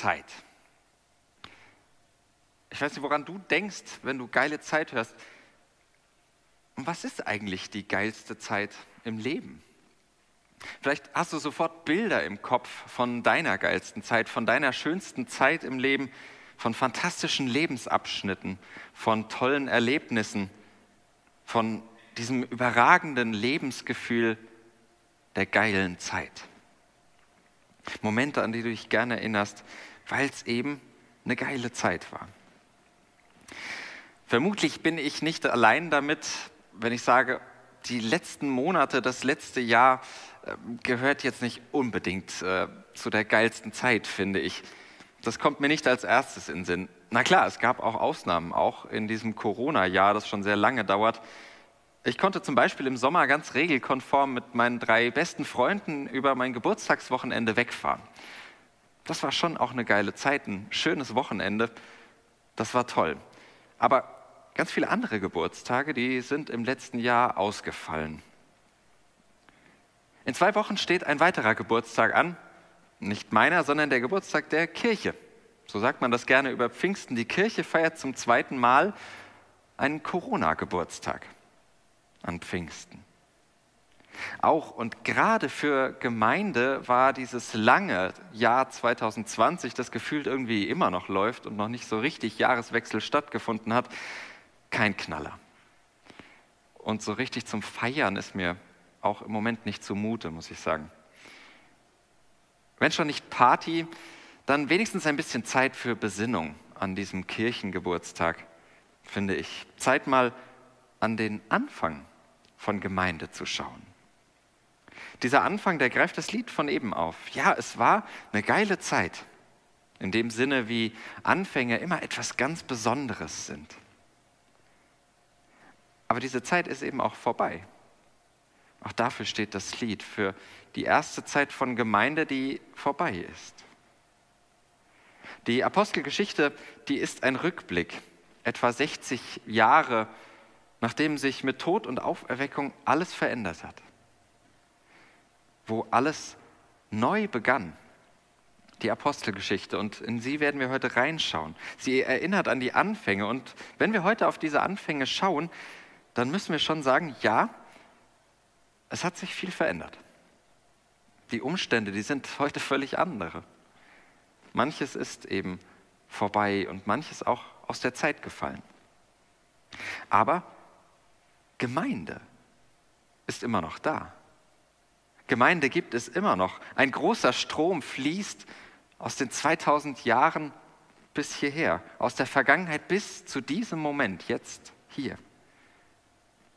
Zeit. 0.00 0.24
Ich 2.70 2.80
weiß 2.80 2.92
nicht, 2.92 3.02
woran 3.02 3.26
du 3.26 3.38
denkst, 3.38 3.84
wenn 4.02 4.16
du 4.16 4.28
geile 4.28 4.60
Zeit 4.60 4.92
hörst. 4.92 5.14
Und 6.76 6.86
was 6.86 7.04
ist 7.04 7.26
eigentlich 7.26 7.68
die 7.68 7.86
geilste 7.86 8.38
Zeit 8.38 8.70
im 9.04 9.18
Leben? 9.18 9.62
Vielleicht 10.80 11.10
hast 11.12 11.34
du 11.34 11.38
sofort 11.38 11.84
Bilder 11.84 12.24
im 12.24 12.40
Kopf 12.40 12.68
von 12.86 13.22
deiner 13.22 13.58
geilsten 13.58 14.02
Zeit, 14.02 14.30
von 14.30 14.46
deiner 14.46 14.72
schönsten 14.72 15.26
Zeit 15.26 15.64
im 15.64 15.78
Leben, 15.78 16.10
von 16.56 16.72
fantastischen 16.72 17.46
Lebensabschnitten, 17.46 18.58
von 18.94 19.28
tollen 19.28 19.68
Erlebnissen, 19.68 20.48
von 21.44 21.82
diesem 22.16 22.42
überragenden 22.44 23.34
Lebensgefühl 23.34 24.38
der 25.36 25.46
geilen 25.46 25.98
Zeit. 25.98 26.48
Momente, 28.02 28.42
an 28.42 28.52
die 28.52 28.62
du 28.62 28.68
dich 28.68 28.88
gerne 28.88 29.16
erinnerst, 29.16 29.64
weil 30.08 30.28
es 30.28 30.42
eben 30.44 30.80
eine 31.24 31.36
geile 31.36 31.72
Zeit 31.72 32.10
war. 32.12 32.28
Vermutlich 34.26 34.80
bin 34.82 34.96
ich 34.98 35.22
nicht 35.22 35.46
allein 35.46 35.90
damit, 35.90 36.26
wenn 36.72 36.92
ich 36.92 37.02
sage, 37.02 37.40
die 37.86 38.00
letzten 38.00 38.48
Monate, 38.48 39.02
das 39.02 39.24
letzte 39.24 39.60
Jahr 39.60 40.02
äh, 40.44 40.54
gehört 40.82 41.22
jetzt 41.22 41.42
nicht 41.42 41.60
unbedingt 41.72 42.42
äh, 42.42 42.68
zu 42.94 43.10
der 43.10 43.24
geilsten 43.24 43.72
Zeit, 43.72 44.06
finde 44.06 44.40
ich. 44.40 44.62
Das 45.22 45.38
kommt 45.38 45.60
mir 45.60 45.68
nicht 45.68 45.86
als 45.86 46.04
erstes 46.04 46.48
in 46.48 46.64
Sinn. 46.64 46.88
Na 47.10 47.22
klar, 47.22 47.46
es 47.46 47.58
gab 47.58 47.80
auch 47.80 47.94
Ausnahmen, 47.94 48.52
auch 48.52 48.84
in 48.86 49.08
diesem 49.08 49.34
Corona-Jahr, 49.34 50.14
das 50.14 50.28
schon 50.28 50.42
sehr 50.42 50.56
lange 50.56 50.84
dauert. 50.84 51.20
Ich 52.02 52.16
konnte 52.16 52.40
zum 52.40 52.54
Beispiel 52.54 52.86
im 52.86 52.96
Sommer 52.96 53.26
ganz 53.26 53.52
regelkonform 53.52 54.32
mit 54.32 54.54
meinen 54.54 54.78
drei 54.78 55.10
besten 55.10 55.44
Freunden 55.44 56.06
über 56.06 56.34
mein 56.34 56.54
Geburtstagswochenende 56.54 57.56
wegfahren. 57.56 58.00
Das 59.04 59.22
war 59.22 59.32
schon 59.32 59.58
auch 59.58 59.72
eine 59.72 59.84
geile 59.84 60.14
Zeit, 60.14 60.46
ein 60.46 60.66
schönes 60.70 61.14
Wochenende. 61.14 61.70
Das 62.56 62.72
war 62.72 62.86
toll. 62.86 63.18
Aber 63.78 64.08
ganz 64.54 64.72
viele 64.72 64.88
andere 64.88 65.20
Geburtstage, 65.20 65.92
die 65.92 66.22
sind 66.22 66.48
im 66.48 66.64
letzten 66.64 66.98
Jahr 66.98 67.36
ausgefallen. 67.36 68.22
In 70.24 70.34
zwei 70.34 70.54
Wochen 70.54 70.78
steht 70.78 71.04
ein 71.04 71.20
weiterer 71.20 71.54
Geburtstag 71.54 72.14
an. 72.14 72.36
Nicht 72.98 73.32
meiner, 73.32 73.62
sondern 73.62 73.90
der 73.90 74.00
Geburtstag 74.00 74.48
der 74.48 74.66
Kirche. 74.66 75.14
So 75.66 75.78
sagt 75.80 76.00
man 76.00 76.10
das 76.10 76.24
gerne 76.24 76.50
über 76.50 76.70
Pfingsten. 76.70 77.14
Die 77.14 77.26
Kirche 77.26 77.62
feiert 77.62 77.98
zum 77.98 78.16
zweiten 78.16 78.56
Mal 78.56 78.94
einen 79.76 80.02
Corona-Geburtstag 80.02 81.26
an 82.22 82.40
Pfingsten. 82.40 83.04
Auch 84.42 84.70
und 84.70 85.04
gerade 85.04 85.48
für 85.48 85.92
Gemeinde 85.92 86.86
war 86.88 87.12
dieses 87.12 87.54
lange 87.54 88.12
Jahr 88.32 88.68
2020, 88.68 89.74
das 89.74 89.90
gefühlt 89.90 90.26
irgendwie 90.26 90.68
immer 90.68 90.90
noch 90.90 91.08
läuft 91.08 91.46
und 91.46 91.56
noch 91.56 91.68
nicht 91.68 91.86
so 91.86 91.98
richtig 91.98 92.38
Jahreswechsel 92.38 93.00
stattgefunden 93.00 93.72
hat, 93.72 93.88
kein 94.70 94.96
Knaller. 94.96 95.38
Und 96.78 97.02
so 97.02 97.12
richtig 97.12 97.46
zum 97.46 97.62
Feiern 97.62 98.16
ist 98.16 98.34
mir 98.34 98.56
auch 99.00 99.22
im 99.22 99.32
Moment 99.32 99.66
nicht 99.66 99.84
zumute, 99.84 100.30
muss 100.30 100.50
ich 100.50 100.60
sagen. 100.60 100.90
Wenn 102.78 102.92
schon 102.92 103.06
nicht 103.06 103.28
Party, 103.30 103.86
dann 104.46 104.68
wenigstens 104.68 105.06
ein 105.06 105.16
bisschen 105.16 105.44
Zeit 105.44 105.76
für 105.76 105.94
Besinnung 105.94 106.54
an 106.74 106.94
diesem 106.94 107.26
Kirchengeburtstag, 107.26 108.46
finde 109.02 109.34
ich. 109.34 109.66
Zeit 109.76 110.06
mal 110.06 110.32
an 110.98 111.16
den 111.16 111.40
Anfang 111.50 112.06
von 112.60 112.78
Gemeinde 112.78 113.30
zu 113.30 113.46
schauen. 113.46 113.80
Dieser 115.22 115.42
Anfang, 115.42 115.78
der 115.78 115.88
greift 115.88 116.18
das 116.18 116.30
Lied 116.30 116.50
von 116.50 116.68
eben 116.68 116.92
auf. 116.92 117.16
Ja, 117.30 117.54
es 117.54 117.78
war 117.78 118.06
eine 118.32 118.42
geile 118.42 118.78
Zeit. 118.78 119.24
In 119.98 120.12
dem 120.12 120.28
Sinne, 120.28 120.68
wie 120.68 120.94
Anfänge 121.22 121.78
immer 121.78 122.02
etwas 122.02 122.36
ganz 122.36 122.62
Besonderes 122.62 123.46
sind. 123.46 123.74
Aber 126.06 126.20
diese 126.20 126.42
Zeit 126.42 126.68
ist 126.68 126.82
eben 126.82 127.00
auch 127.00 127.14
vorbei. 127.14 127.66
Auch 128.82 128.92
dafür 128.92 129.24
steht 129.24 129.54
das 129.54 129.80
Lied, 129.80 130.02
für 130.02 130.34
die 130.74 130.84
erste 130.84 131.24
Zeit 131.24 131.54
von 131.54 131.76
Gemeinde, 131.76 132.26
die 132.26 132.60
vorbei 132.74 133.26
ist. 133.32 133.54
Die 135.46 135.64
Apostelgeschichte, 135.64 136.52
die 136.88 136.98
ist 136.98 137.24
ein 137.24 137.36
Rückblick, 137.36 138.02
etwa 138.44 138.70
60 138.70 139.40
Jahre 139.46 140.08
nachdem 140.80 141.18
sich 141.18 141.44
mit 141.44 141.58
Tod 141.58 141.86
und 141.86 142.00
Auferweckung 142.00 142.72
alles 142.84 143.12
verändert 143.12 143.64
hat, 143.64 143.74
wo 145.66 145.86
alles 145.90 146.36
neu 146.90 147.28
begann, 147.28 147.76
die 148.82 148.90
Apostelgeschichte. 148.90 149.78
Und 149.78 150.00
in 150.00 150.20
sie 150.20 150.40
werden 150.40 150.58
wir 150.58 150.70
heute 150.70 150.96
reinschauen. 150.96 151.54
Sie 151.78 152.00
erinnert 152.00 152.48
an 152.48 152.60
die 152.60 152.72
Anfänge. 152.72 153.26
Und 153.26 153.54
wenn 153.78 153.92
wir 153.92 154.02
heute 154.04 154.26
auf 154.26 154.38
diese 154.38 154.62
Anfänge 154.62 155.06
schauen, 155.06 155.50
dann 156.14 156.30
müssen 156.30 156.52
wir 156.52 156.58
schon 156.58 156.82
sagen, 156.82 157.14
ja, 157.20 157.50
es 158.88 159.04
hat 159.04 159.16
sich 159.16 159.34
viel 159.34 159.50
verändert. 159.50 159.98
Die 161.30 161.42
Umstände, 161.42 161.92
die 161.92 162.02
sind 162.02 162.28
heute 162.38 162.58
völlig 162.58 162.98
andere. 162.98 163.44
Manches 164.52 164.96
ist 164.96 165.26
eben 165.26 165.60
vorbei 166.08 166.68
und 166.68 166.86
manches 166.88 167.22
auch 167.22 167.44
aus 167.68 167.80
der 167.80 167.94
Zeit 167.94 168.22
gefallen. 168.22 168.62
Aber 170.08 170.42
Gemeinde 171.60 172.20
ist 173.26 173.42
immer 173.42 173.60
noch 173.60 173.78
da. 173.78 174.12
Gemeinde 175.26 175.68
gibt 175.68 175.92
es 175.92 176.08
immer 176.08 176.34
noch. 176.34 176.58
Ein 176.74 176.90
großer 176.90 177.34
Strom 177.34 177.82
fließt 177.82 178.46
aus 178.98 179.16
den 179.16 179.30
2000 179.30 180.04
Jahren 180.06 180.52
bis 181.12 181.34
hierher, 181.34 181.82
aus 181.98 182.14
der 182.14 182.26
Vergangenheit 182.26 182.88
bis 182.88 183.26
zu 183.26 183.42
diesem 183.42 183.78
Moment, 183.78 184.26
jetzt 184.26 184.72
hier. 184.88 185.18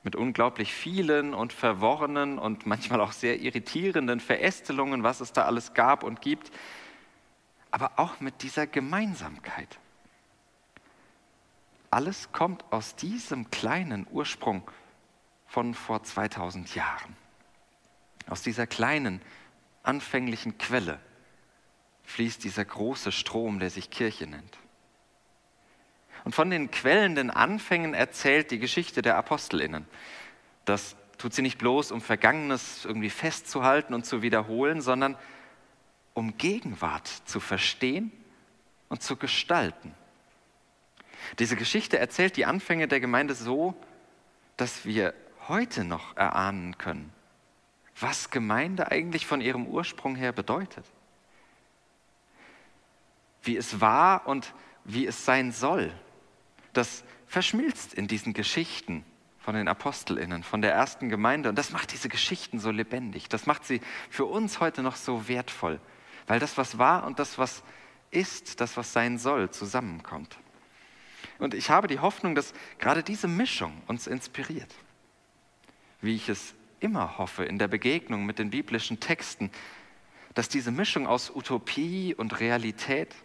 Mit 0.03 0.15
unglaublich 0.15 0.73
vielen 0.73 1.33
und 1.33 1.51
verworrenen 1.51 2.39
und 2.39 2.65
manchmal 2.65 3.01
auch 3.01 3.11
sehr 3.11 3.41
irritierenden 3.41 4.21
Verästelungen, 4.21 5.03
was 5.03 5.19
es 5.19 5.33
da 5.33 5.43
alles 5.43 5.73
gab 5.73 6.03
und 6.03 6.21
gibt, 6.21 6.49
aber 7.71 7.91
auch 7.97 8.21
mit 8.21 8.41
dieser 8.41 8.67
Gemeinsamkeit. 8.67 9.79
Alles 11.89 12.31
kommt 12.31 12.63
aus 12.71 12.95
diesem 12.95 13.51
kleinen 13.51 14.07
Ursprung 14.09 14.63
von 15.53 15.75
vor 15.75 16.01
2000 16.01 16.73
Jahren. 16.73 17.15
Aus 18.27 18.41
dieser 18.41 18.65
kleinen, 18.65 19.21
anfänglichen 19.83 20.57
Quelle 20.57 20.99
fließt 22.05 22.43
dieser 22.43 22.65
große 22.65 23.11
Strom, 23.11 23.59
der 23.59 23.69
sich 23.69 23.91
Kirche 23.91 24.25
nennt. 24.25 24.57
Und 26.23 26.33
von 26.33 26.49
den 26.49 26.71
quellenden 26.71 27.29
Anfängen 27.29 27.93
erzählt 27.93 28.49
die 28.49 28.57
Geschichte 28.57 29.03
der 29.03 29.15
Apostelinnen. 29.15 29.85
Das 30.65 30.95
tut 31.19 31.35
sie 31.35 31.43
nicht 31.43 31.59
bloß, 31.59 31.91
um 31.91 32.01
Vergangenes 32.01 32.83
irgendwie 32.83 33.11
festzuhalten 33.11 33.93
und 33.93 34.07
zu 34.07 34.23
wiederholen, 34.23 34.81
sondern 34.81 35.15
um 36.15 36.35
Gegenwart 36.37 37.07
zu 37.25 37.39
verstehen 37.39 38.11
und 38.89 39.03
zu 39.03 39.17
gestalten. 39.17 39.93
Diese 41.37 41.55
Geschichte 41.55 41.99
erzählt 41.99 42.37
die 42.37 42.47
Anfänge 42.47 42.87
der 42.87 42.99
Gemeinde 42.99 43.35
so, 43.35 43.75
dass 44.57 44.85
wir 44.85 45.13
heute 45.47 45.83
noch 45.83 46.15
erahnen 46.15 46.77
können, 46.77 47.11
was 47.99 48.29
Gemeinde 48.29 48.91
eigentlich 48.91 49.25
von 49.25 49.41
ihrem 49.41 49.67
Ursprung 49.67 50.15
her 50.15 50.31
bedeutet. 50.31 50.85
Wie 53.41 53.57
es 53.57 53.81
war 53.81 54.27
und 54.27 54.53
wie 54.85 55.05
es 55.05 55.25
sein 55.25 55.51
soll. 55.51 55.91
Das 56.71 57.03
verschmilzt 57.27 57.93
in 57.93 58.07
diesen 58.07 58.33
Geschichten 58.33 59.03
von 59.39 59.55
den 59.55 59.67
Apostelinnen, 59.67 60.43
von 60.43 60.61
der 60.61 60.73
ersten 60.73 61.09
Gemeinde. 61.09 61.49
Und 61.49 61.57
das 61.57 61.71
macht 61.71 61.91
diese 61.91 62.09
Geschichten 62.09 62.59
so 62.59 62.71
lebendig. 62.71 63.27
Das 63.27 63.45
macht 63.45 63.65
sie 63.65 63.81
für 64.09 64.25
uns 64.25 64.59
heute 64.59 64.81
noch 64.81 64.95
so 64.95 65.27
wertvoll, 65.27 65.79
weil 66.27 66.39
das, 66.39 66.57
was 66.57 66.77
war 66.77 67.05
und 67.05 67.19
das, 67.19 67.37
was 67.37 67.63
ist, 68.11 68.61
das, 68.61 68.77
was 68.77 68.93
sein 68.93 69.17
soll, 69.17 69.49
zusammenkommt. 69.49 70.37
Und 71.39 71.53
ich 71.53 71.69
habe 71.69 71.87
die 71.87 71.99
Hoffnung, 71.99 72.35
dass 72.35 72.53
gerade 72.79 73.03
diese 73.03 73.27
Mischung 73.27 73.81
uns 73.87 74.07
inspiriert 74.07 74.73
wie 76.03 76.15
ich 76.15 76.29
es 76.29 76.53
immer 76.79 77.17
hoffe 77.17 77.45
in 77.45 77.57
der 77.57 77.69
Begegnung 77.69 78.25
mit 78.25 78.37
den 78.37 78.49
biblischen 78.49 78.99
Texten, 78.99 79.49
dass 80.33 80.49
diese 80.49 80.71
Mischung 80.71 81.07
aus 81.07 81.29
Utopie 81.29 82.13
und 82.13 82.39
Realität, 82.39 83.15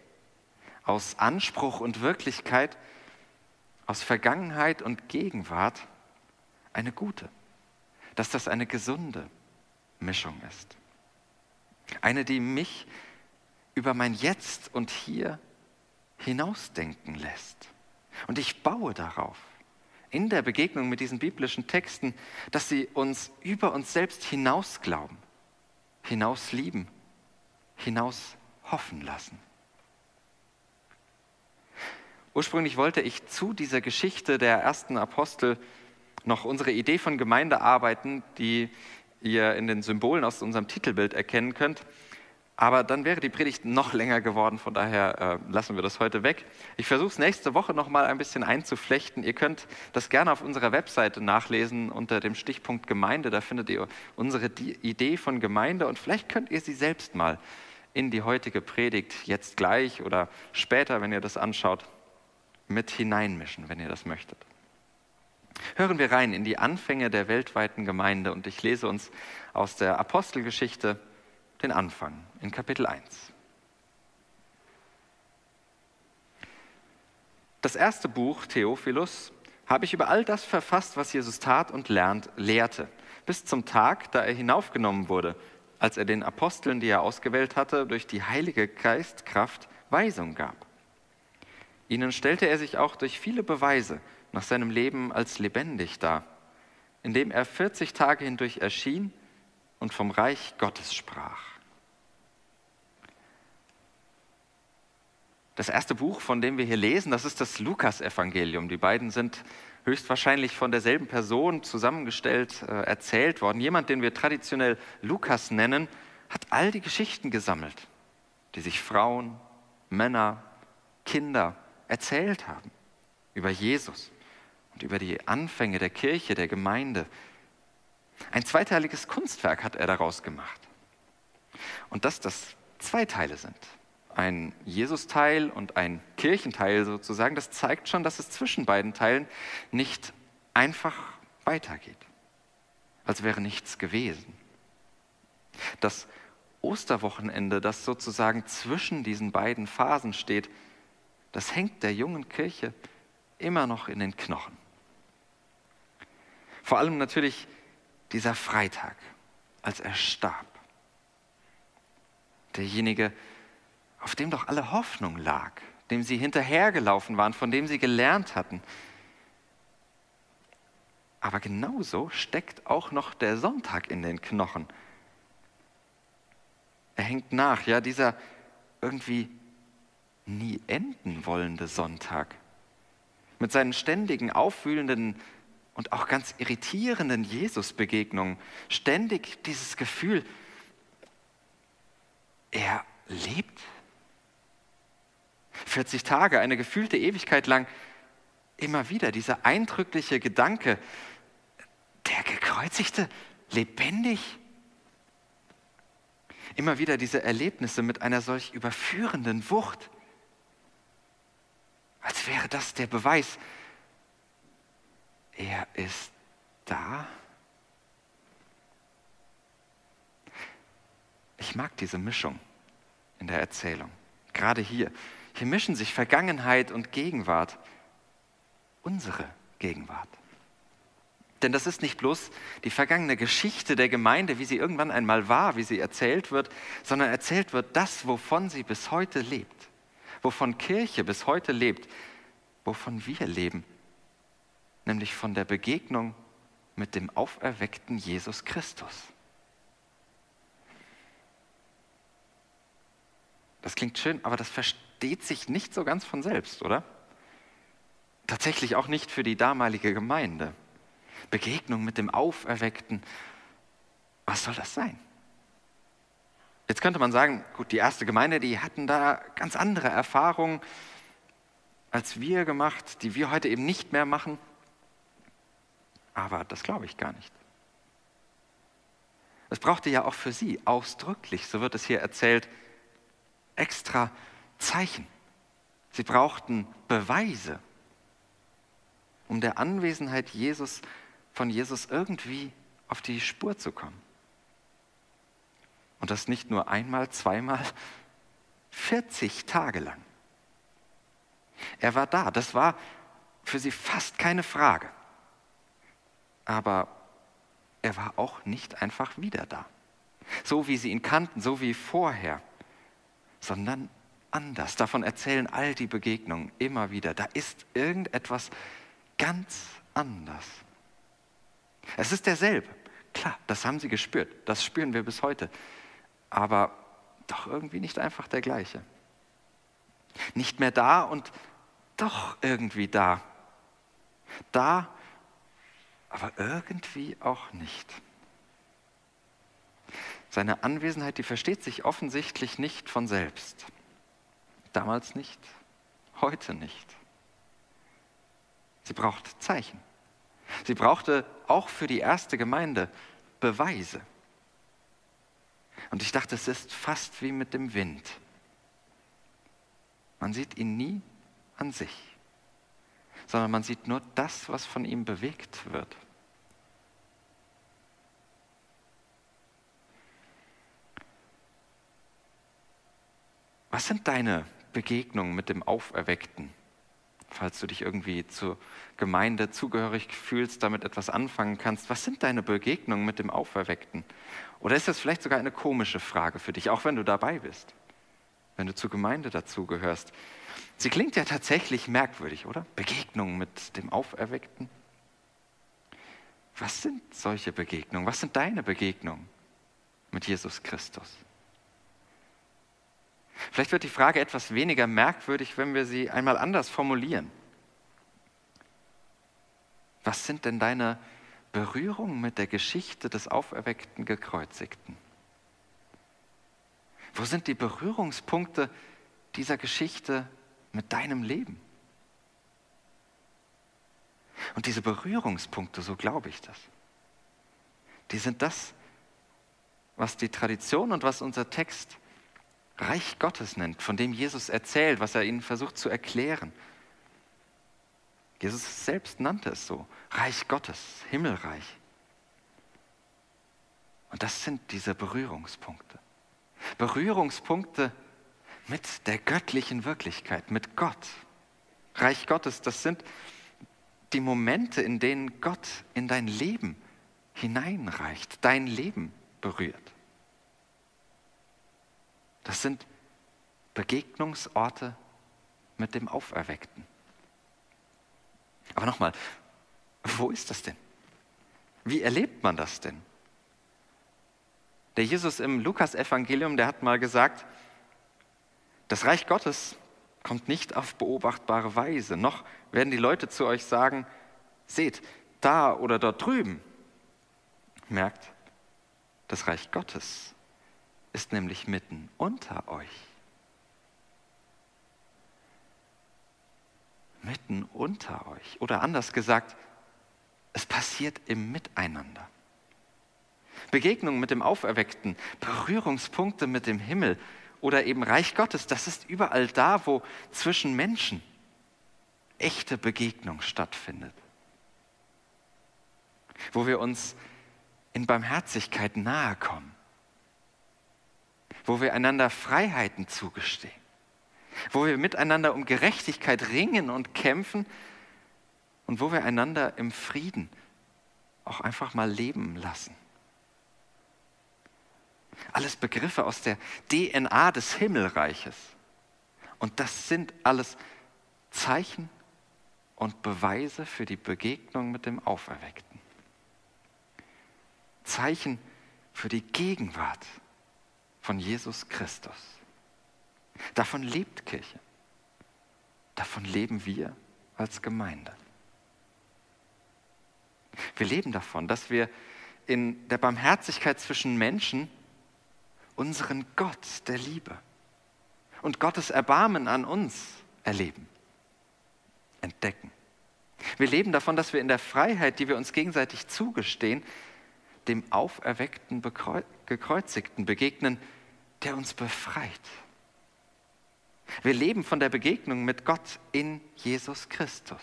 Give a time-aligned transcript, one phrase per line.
[0.83, 2.77] aus Anspruch und Wirklichkeit,
[3.85, 5.87] aus Vergangenheit und Gegenwart
[6.73, 7.29] eine gute,
[8.15, 9.29] dass das eine gesunde
[9.99, 10.77] Mischung ist.
[12.01, 12.87] Eine, die mich
[13.75, 15.39] über mein Jetzt und Hier
[16.17, 17.67] hinausdenken lässt.
[18.27, 19.37] Und ich baue darauf,
[20.11, 22.13] in der Begegnung mit diesen biblischen Texten,
[22.51, 25.17] dass sie uns über uns selbst hinaus glauben,
[26.03, 26.87] hinaus lieben,
[27.75, 29.39] hinaus hoffen lassen.
[32.33, 35.57] Ursprünglich wollte ich zu dieser Geschichte der ersten Apostel
[36.25, 38.69] noch unsere Idee von Gemeinde arbeiten, die
[39.21, 41.85] ihr in den Symbolen aus unserem Titelbild erkennen könnt.
[42.61, 46.23] Aber dann wäre die Predigt noch länger geworden, von daher äh, lassen wir das heute
[46.23, 46.43] weg.
[46.75, 49.23] Ich versuche es nächste Woche noch mal ein bisschen einzuflechten.
[49.23, 53.29] Ihr könnt das gerne auf unserer Webseite nachlesen unter dem Stichpunkt Gemeinde.
[53.29, 54.47] Da findet ihr unsere
[54.81, 57.39] Idee von Gemeinde und vielleicht könnt ihr sie selbst mal
[57.93, 61.85] in die heutige Predigt jetzt gleich oder später, wenn ihr das anschaut,
[62.67, 64.37] mit hineinmischen, wenn ihr das möchtet.
[65.77, 69.11] Hören wir rein in die Anfänge der weltweiten Gemeinde und ich lese uns
[69.53, 70.99] aus der Apostelgeschichte
[71.61, 73.33] den Anfang in Kapitel 1.
[77.61, 79.33] Das erste Buch, Theophilus,
[79.67, 82.87] habe ich über all das verfasst, was Jesus tat und lernt, lehrte,
[83.25, 85.35] bis zum Tag, da er hinaufgenommen wurde,
[85.77, 90.55] als er den Aposteln, die er ausgewählt hatte, durch die Heilige Geistkraft Weisung gab.
[91.87, 93.99] Ihnen stellte er sich auch durch viele Beweise
[94.31, 96.23] nach seinem Leben als lebendig dar,
[97.03, 99.13] indem er 40 Tage hindurch erschien
[99.79, 101.41] und vom Reich Gottes sprach.
[105.55, 108.69] Das erste Buch, von dem wir hier lesen, das ist das Lukas-Evangelium.
[108.69, 109.43] Die beiden sind
[109.83, 113.59] höchstwahrscheinlich von derselben Person zusammengestellt, äh, erzählt worden.
[113.59, 115.89] Jemand, den wir traditionell Lukas nennen,
[116.29, 117.87] hat all die Geschichten gesammelt,
[118.55, 119.35] die sich Frauen,
[119.89, 120.43] Männer,
[121.05, 121.55] Kinder
[121.87, 122.71] erzählt haben
[123.33, 124.11] über Jesus
[124.73, 127.05] und über die Anfänge der Kirche, der Gemeinde.
[128.31, 130.59] Ein zweiteiliges Kunstwerk hat er daraus gemacht.
[131.89, 133.57] Und dass das zwei Teile sind,
[134.15, 139.27] ein Jesus-Teil und ein Kirchenteil sozusagen, das zeigt schon, dass es zwischen beiden Teilen
[139.71, 140.13] nicht
[140.53, 140.95] einfach
[141.45, 141.97] weitergeht,
[143.05, 144.33] als wäre nichts gewesen.
[145.79, 146.07] Das
[146.61, 150.49] Osterwochenende, das sozusagen zwischen diesen beiden Phasen steht,
[151.31, 152.73] das hängt der jungen Kirche
[153.37, 154.57] immer noch in den Knochen.
[156.63, 157.47] Vor allem natürlich
[158.11, 158.95] dieser Freitag,
[159.61, 160.47] als er starb.
[162.55, 163.13] Derjenige,
[163.99, 165.51] auf dem doch alle Hoffnung lag,
[165.89, 168.61] dem sie hinterhergelaufen waren, von dem sie gelernt hatten.
[171.21, 174.67] Aber genauso steckt auch noch der Sonntag in den Knochen.
[176.95, 178.15] Er hängt nach, ja, dieser
[178.81, 179.29] irgendwie
[180.25, 182.35] nie enden wollende Sonntag.
[183.39, 185.15] Mit seinen ständigen, aufwühlenden
[185.79, 188.37] und auch ganz irritierenden Jesusbegegnungen.
[188.67, 190.25] Ständig dieses Gefühl,
[192.51, 193.61] er lebt
[195.67, 197.65] 40 Tage, eine gefühlte Ewigkeit lang,
[198.57, 200.77] immer wieder dieser eindrückliche Gedanke,
[202.07, 203.07] der gekreuzigte,
[203.51, 204.37] lebendig.
[206.55, 209.89] Immer wieder diese Erlebnisse mit einer solch überführenden Wucht,
[212.01, 213.39] als wäre das der Beweis,
[215.39, 216.11] er ist
[216.65, 217.07] da.
[221.37, 222.39] Ich mag diese Mischung
[223.19, 223.89] in der Erzählung,
[224.33, 224.91] gerade hier.
[225.33, 227.57] Hier mischen sich Vergangenheit und Gegenwart,
[228.83, 229.23] unsere
[229.57, 230.09] Gegenwart.
[231.41, 232.31] Denn das ist nicht bloß
[232.65, 236.49] die vergangene Geschichte der Gemeinde, wie sie irgendwann einmal war, wie sie erzählt wird,
[236.83, 239.69] sondern erzählt wird das, wovon sie bis heute lebt,
[240.21, 241.87] wovon Kirche bis heute lebt,
[242.65, 243.63] wovon wir leben,
[244.89, 246.15] nämlich von der Begegnung
[246.75, 249.03] mit dem auferweckten Jesus Christus.
[253.61, 256.83] Das klingt schön, aber das versteht sich nicht so ganz von selbst, oder?
[258.25, 260.53] Tatsächlich auch nicht für die damalige Gemeinde.
[261.29, 263.03] Begegnung mit dem Auferweckten.
[264.25, 264.97] Was soll das sein?
[266.67, 270.61] Jetzt könnte man sagen, gut, die erste Gemeinde, die hatten da ganz andere Erfahrungen
[271.91, 274.37] als wir gemacht, die wir heute eben nicht mehr machen.
[276.19, 277.31] Aber das glaube ich gar nicht.
[279.49, 282.49] Es brauchte ja auch für sie ausdrücklich, so wird es hier erzählt,
[283.55, 284.11] extra
[284.57, 285.07] Zeichen.
[285.91, 287.59] Sie brauchten Beweise,
[289.29, 290.81] um der Anwesenheit Jesus,
[291.31, 292.51] von Jesus irgendwie
[292.89, 293.99] auf die Spur zu kommen.
[296.01, 297.65] Und das nicht nur einmal, zweimal,
[298.71, 300.03] 40 Tage lang.
[301.79, 302.75] Er war da, das war
[303.45, 304.89] für sie fast keine Frage.
[306.49, 306.87] Aber
[307.83, 309.67] er war auch nicht einfach wieder da.
[310.43, 312.41] So wie sie ihn kannten, so wie vorher,
[313.39, 313.87] sondern
[314.31, 314.75] anders.
[314.75, 317.13] Davon erzählen all die Begegnungen immer wieder.
[317.13, 318.49] Da ist irgendetwas
[319.19, 320.43] ganz anders.
[321.97, 322.67] Es ist derselbe.
[323.13, 324.33] Klar, das haben sie gespürt.
[324.45, 325.51] Das spüren wir bis heute.
[326.31, 326.71] Aber
[327.27, 328.81] doch irgendwie nicht einfach der gleiche.
[330.33, 331.31] Nicht mehr da und
[331.95, 333.21] doch irgendwie da.
[334.51, 334.89] Da,
[336.09, 337.93] aber irgendwie auch nicht.
[340.29, 343.65] Seine Anwesenheit, die versteht sich offensichtlich nicht von selbst.
[344.73, 345.39] Damals nicht,
[346.21, 346.95] heute nicht.
[348.83, 349.79] Sie braucht Zeichen.
[350.65, 352.89] Sie brauchte auch für die erste Gemeinde
[353.39, 354.01] Beweise.
[355.91, 358.03] Und ich dachte, es ist fast wie mit dem Wind.
[360.19, 361.01] Man sieht ihn nie
[361.57, 362.08] an sich,
[363.29, 365.95] sondern man sieht nur das, was von ihm bewegt wird.
[373.69, 376.49] Was sind deine Begegnungen mit dem Auferweckten?
[377.29, 378.57] Falls du dich irgendwie zur
[378.97, 384.05] Gemeinde zugehörig fühlst, damit etwas anfangen kannst, was sind deine Begegnungen mit dem Auferweckten?
[384.59, 387.75] Oder ist das vielleicht sogar eine komische Frage für dich, auch wenn du dabei bist,
[388.57, 390.13] wenn du zur Gemeinde dazugehörst?
[390.79, 392.65] Sie klingt ja tatsächlich merkwürdig, oder?
[392.77, 394.69] Begegnungen mit dem Auferweckten.
[396.57, 398.07] Was sind solche Begegnungen?
[398.07, 399.27] Was sind deine Begegnungen
[400.11, 401.17] mit Jesus Christus?
[403.51, 407.29] Vielleicht wird die Frage etwas weniger merkwürdig, wenn wir sie einmal anders formulieren.
[410.05, 410.97] Was sind denn deine
[411.51, 414.95] Berührungen mit der Geschichte des auferweckten Gekreuzigten?
[417.13, 418.69] Wo sind die Berührungspunkte
[419.35, 420.25] dieser Geschichte
[420.71, 421.59] mit deinem Leben?
[424.55, 426.57] Und diese Berührungspunkte, so glaube ich das,
[428.11, 428.73] die sind das,
[429.95, 431.97] was die Tradition und was unser Text
[432.77, 436.53] Reich Gottes nennt, von dem Jesus erzählt, was er ihnen versucht zu erklären.
[438.41, 441.77] Jesus selbst nannte es so, Reich Gottes, Himmelreich.
[444.11, 445.99] Und das sind diese Berührungspunkte.
[446.77, 447.91] Berührungspunkte
[448.69, 451.07] mit der göttlichen Wirklichkeit, mit Gott.
[451.95, 453.03] Reich Gottes, das sind
[454.13, 456.75] die Momente, in denen Gott in dein Leben
[457.33, 459.91] hineinreicht, dein Leben berührt.
[462.43, 462.85] Das sind
[463.73, 464.95] Begegnungsorte
[465.77, 466.85] mit dem Auferweckten.
[468.75, 469.11] Aber nochmal,
[470.03, 470.75] wo ist das denn?
[471.85, 473.01] Wie erlebt man das denn?
[474.97, 477.45] Der Jesus im Lukas-Evangelium, der hat mal gesagt,
[478.89, 479.77] das Reich Gottes
[480.23, 484.05] kommt nicht auf beobachtbare Weise, noch werden die Leute zu euch sagen,
[484.67, 485.01] seht,
[485.41, 486.61] da oder dort drüben.
[487.87, 488.31] Merkt,
[489.27, 490.35] das Reich Gottes
[491.13, 493.07] ist nämlich mitten unter euch.
[497.21, 498.61] Mitten unter euch.
[498.61, 499.55] Oder anders gesagt,
[500.53, 502.27] es passiert im Miteinander.
[503.71, 507.19] Begegnungen mit dem Auferweckten, Berührungspunkte mit dem Himmel
[507.61, 510.01] oder eben Reich Gottes, das ist überall da, wo
[510.31, 511.21] zwischen Menschen
[512.37, 514.13] echte Begegnung stattfindet.
[516.53, 517.15] Wo wir uns
[517.93, 519.75] in Barmherzigkeit nahe kommen
[521.69, 523.71] wo wir einander Freiheiten zugestehen,
[524.71, 527.65] wo wir miteinander um Gerechtigkeit ringen und kämpfen
[528.87, 530.49] und wo wir einander im Frieden
[531.45, 532.95] auch einfach mal leben lassen.
[535.51, 536.57] Alles Begriffe aus der
[536.91, 538.55] DNA des Himmelreiches.
[539.59, 540.77] Und das sind alles
[541.51, 542.09] Zeichen
[542.95, 545.99] und Beweise für die Begegnung mit dem Auferweckten.
[548.03, 548.59] Zeichen
[549.13, 550.25] für die Gegenwart
[551.21, 552.35] von Jesus Christus.
[553.73, 554.79] Davon lebt Kirche.
[556.15, 557.15] Davon leben wir
[557.55, 558.35] als Gemeinde.
[560.95, 562.09] Wir leben davon, dass wir
[562.65, 564.89] in der Barmherzigkeit zwischen Menschen
[565.99, 567.59] unseren Gott der Liebe
[568.61, 570.27] und Gottes Erbarmen an uns
[570.63, 571.09] erleben,
[572.39, 572.89] entdecken.
[573.77, 577.03] Wir leben davon, dass wir in der Freiheit, die wir uns gegenseitig zugestehen,
[577.89, 579.01] dem auferweckten
[579.65, 580.97] Gekreuzigten begegnen,
[581.63, 582.49] der uns befreit.
[584.41, 587.81] Wir leben von der Begegnung mit Gott in Jesus Christus.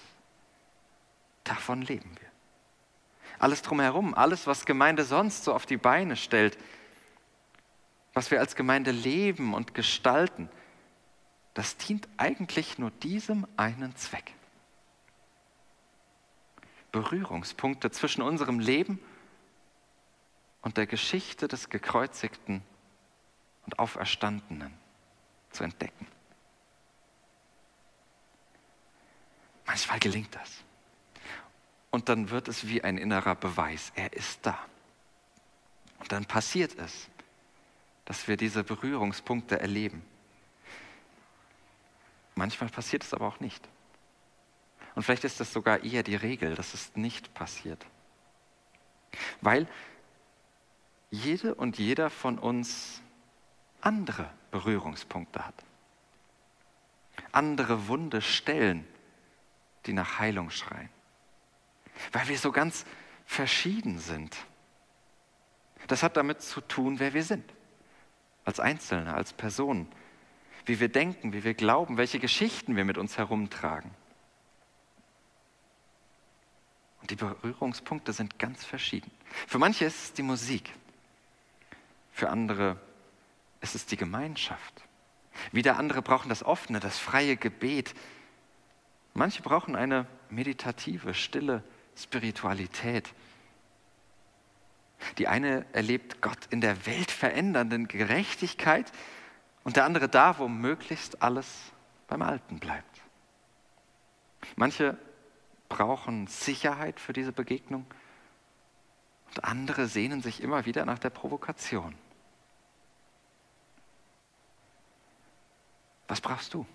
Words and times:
Davon 1.44 1.82
leben 1.82 2.10
wir. 2.18 2.30
Alles 3.38 3.60
drumherum, 3.60 4.14
alles, 4.14 4.46
was 4.46 4.64
Gemeinde 4.64 5.04
sonst 5.04 5.44
so 5.44 5.52
auf 5.52 5.66
die 5.66 5.76
Beine 5.76 6.16
stellt, 6.16 6.56
was 8.16 8.30
wir 8.30 8.40
als 8.40 8.56
Gemeinde 8.56 8.92
leben 8.92 9.52
und 9.52 9.74
gestalten, 9.74 10.48
das 11.52 11.76
dient 11.76 12.08
eigentlich 12.16 12.78
nur 12.78 12.90
diesem 12.90 13.46
einen 13.58 13.94
Zweck. 13.94 14.32
Berührungspunkte 16.92 17.90
zwischen 17.90 18.22
unserem 18.22 18.58
Leben 18.58 18.98
und 20.62 20.78
der 20.78 20.86
Geschichte 20.86 21.46
des 21.46 21.68
gekreuzigten 21.68 22.62
und 23.66 23.78
Auferstandenen 23.78 24.72
zu 25.50 25.64
entdecken. 25.64 26.06
Manchmal 29.66 29.98
gelingt 29.98 30.34
das. 30.34 30.64
Und 31.90 32.08
dann 32.08 32.30
wird 32.30 32.48
es 32.48 32.66
wie 32.66 32.82
ein 32.82 32.96
innerer 32.96 33.34
Beweis, 33.34 33.92
er 33.94 34.14
ist 34.14 34.46
da. 34.46 34.58
Und 35.98 36.12
dann 36.12 36.24
passiert 36.24 36.78
es, 36.78 37.10
dass 38.06 38.28
wir 38.28 38.36
diese 38.38 38.64
Berührungspunkte 38.64 39.60
erleben. 39.60 40.02
Manchmal 42.34 42.70
passiert 42.70 43.02
es 43.02 43.12
aber 43.12 43.26
auch 43.26 43.40
nicht. 43.40 43.68
Und 44.94 45.02
vielleicht 45.02 45.24
ist 45.24 45.40
das 45.40 45.52
sogar 45.52 45.84
eher 45.84 46.02
die 46.02 46.16
Regel, 46.16 46.54
dass 46.54 46.72
es 46.72 46.94
nicht 46.96 47.34
passiert. 47.34 47.84
Weil 49.40 49.66
jede 51.10 51.54
und 51.54 51.78
jeder 51.78 52.08
von 52.08 52.38
uns 52.38 53.02
andere 53.80 54.30
Berührungspunkte 54.50 55.44
hat. 55.44 55.54
Andere 57.32 57.88
wunde 57.88 58.22
Stellen, 58.22 58.86
die 59.86 59.92
nach 59.92 60.18
Heilung 60.18 60.50
schreien. 60.50 60.90
Weil 62.12 62.28
wir 62.28 62.38
so 62.38 62.52
ganz 62.52 62.84
verschieden 63.24 63.98
sind. 63.98 64.36
Das 65.86 66.02
hat 66.02 66.16
damit 66.16 66.42
zu 66.42 66.60
tun, 66.60 66.98
wer 66.98 67.14
wir 67.14 67.24
sind. 67.24 67.55
Als 68.46 68.58
Einzelne, 68.58 69.12
als 69.12 69.34
Personen. 69.34 69.86
Wie 70.64 70.80
wir 70.80 70.88
denken, 70.88 71.34
wie 71.34 71.44
wir 71.44 71.52
glauben, 71.52 71.98
welche 71.98 72.18
Geschichten 72.18 72.74
wir 72.76 72.86
mit 72.86 72.96
uns 72.96 73.18
herumtragen. 73.18 73.90
Und 77.02 77.10
die 77.10 77.16
Berührungspunkte 77.16 78.12
sind 78.12 78.38
ganz 78.38 78.64
verschieden. 78.64 79.10
Für 79.46 79.58
manche 79.58 79.84
ist 79.84 80.02
es 80.02 80.12
die 80.14 80.22
Musik. 80.22 80.72
Für 82.10 82.30
andere 82.30 82.80
ist 83.60 83.74
es 83.74 83.86
die 83.86 83.96
Gemeinschaft. 83.96 84.82
Wieder 85.52 85.76
andere 85.76 86.02
brauchen 86.02 86.28
das 86.28 86.42
offene, 86.42 86.80
das 86.80 86.98
freie 86.98 87.36
Gebet. 87.36 87.94
Manche 89.14 89.42
brauchen 89.42 89.76
eine 89.76 90.06
meditative, 90.30 91.14
stille 91.14 91.62
Spiritualität. 91.96 93.12
Die 95.18 95.28
eine 95.28 95.64
erlebt 95.72 96.20
Gott 96.20 96.46
in 96.50 96.60
der 96.60 96.86
Welt 96.86 97.10
verändernden 97.10 97.88
Gerechtigkeit 97.88 98.90
und 99.64 99.76
der 99.76 99.84
andere 99.84 100.08
da, 100.08 100.38
wo 100.38 100.48
möglichst 100.48 101.22
alles 101.22 101.72
beim 102.06 102.22
Alten 102.22 102.58
bleibt. 102.58 103.02
Manche 104.56 104.96
brauchen 105.68 106.26
Sicherheit 106.26 107.00
für 107.00 107.12
diese 107.12 107.32
Begegnung 107.32 107.86
und 109.28 109.44
andere 109.44 109.86
sehnen 109.86 110.22
sich 110.22 110.42
immer 110.42 110.66
wieder 110.66 110.84
nach 110.84 110.98
der 110.98 111.10
Provokation. 111.10 111.94
Was 116.08 116.20
brauchst 116.20 116.54
du? 116.54 116.66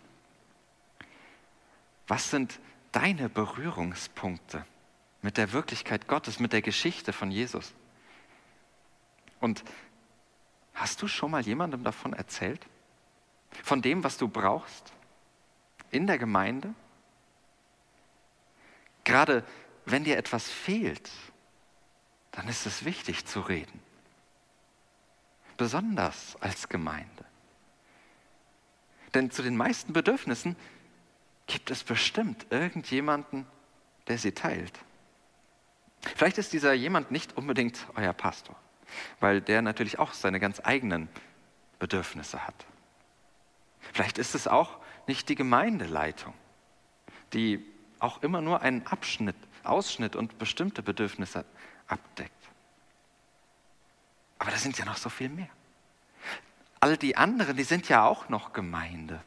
Was 2.07 2.29
sind 2.29 2.59
deine 2.91 3.29
Berührungspunkte 3.29 4.65
mit 5.21 5.37
der 5.37 5.53
Wirklichkeit 5.53 6.07
Gottes, 6.07 6.39
mit 6.39 6.51
der 6.51 6.61
Geschichte 6.61 7.13
von 7.13 7.31
Jesus? 7.31 7.73
Und 9.41 9.63
hast 10.73 11.01
du 11.01 11.07
schon 11.07 11.31
mal 11.31 11.41
jemandem 11.41 11.83
davon 11.83 12.13
erzählt? 12.13 12.65
Von 13.63 13.81
dem, 13.81 14.03
was 14.03 14.17
du 14.17 14.29
brauchst? 14.29 14.93
In 15.89 16.07
der 16.07 16.17
Gemeinde? 16.17 16.73
Gerade 19.03 19.43
wenn 19.85 20.05
dir 20.05 20.17
etwas 20.17 20.49
fehlt, 20.49 21.11
dann 22.31 22.47
ist 22.47 22.65
es 22.65 22.85
wichtig 22.85 23.25
zu 23.25 23.41
reden. 23.41 23.81
Besonders 25.57 26.37
als 26.39 26.69
Gemeinde. 26.69 27.25
Denn 29.13 29.31
zu 29.31 29.43
den 29.43 29.57
meisten 29.57 29.91
Bedürfnissen 29.91 30.55
gibt 31.47 31.69
es 31.71 31.83
bestimmt 31.83 32.45
irgendjemanden, 32.49 33.45
der 34.07 34.17
sie 34.17 34.31
teilt. 34.31 34.79
Vielleicht 36.15 36.37
ist 36.37 36.53
dieser 36.53 36.73
jemand 36.73 37.11
nicht 37.11 37.35
unbedingt 37.37 37.85
euer 37.95 38.13
Pastor, 38.13 38.55
weil 39.19 39.41
der 39.41 39.61
natürlich 39.61 39.99
auch 39.99 40.13
seine 40.13 40.39
ganz 40.39 40.61
eigenen 40.63 41.09
Bedürfnisse 41.79 42.45
hat. 42.45 42.65
Vielleicht 43.93 44.17
ist 44.17 44.35
es 44.35 44.47
auch 44.47 44.77
nicht 45.07 45.29
die 45.29 45.35
Gemeindeleitung, 45.35 46.33
die 47.33 47.65
auch 47.99 48.21
immer 48.23 48.41
nur 48.41 48.61
einen 48.61 48.85
Abschnitt, 48.87 49.35
Ausschnitt 49.63 50.15
und 50.15 50.37
bestimmte 50.37 50.81
Bedürfnisse 50.81 51.45
abdeckt. 51.87 52.31
Aber 54.39 54.51
da 54.51 54.57
sind 54.57 54.77
ja 54.77 54.85
noch 54.85 54.97
so 54.97 55.09
viel 55.09 55.29
mehr. 55.29 55.49
All 56.79 56.97
die 56.97 57.15
anderen, 57.15 57.55
die 57.55 57.63
sind 57.63 57.89
ja 57.89 58.05
auch 58.05 58.27
noch 58.29 58.53
Gemeinde. 58.53 59.21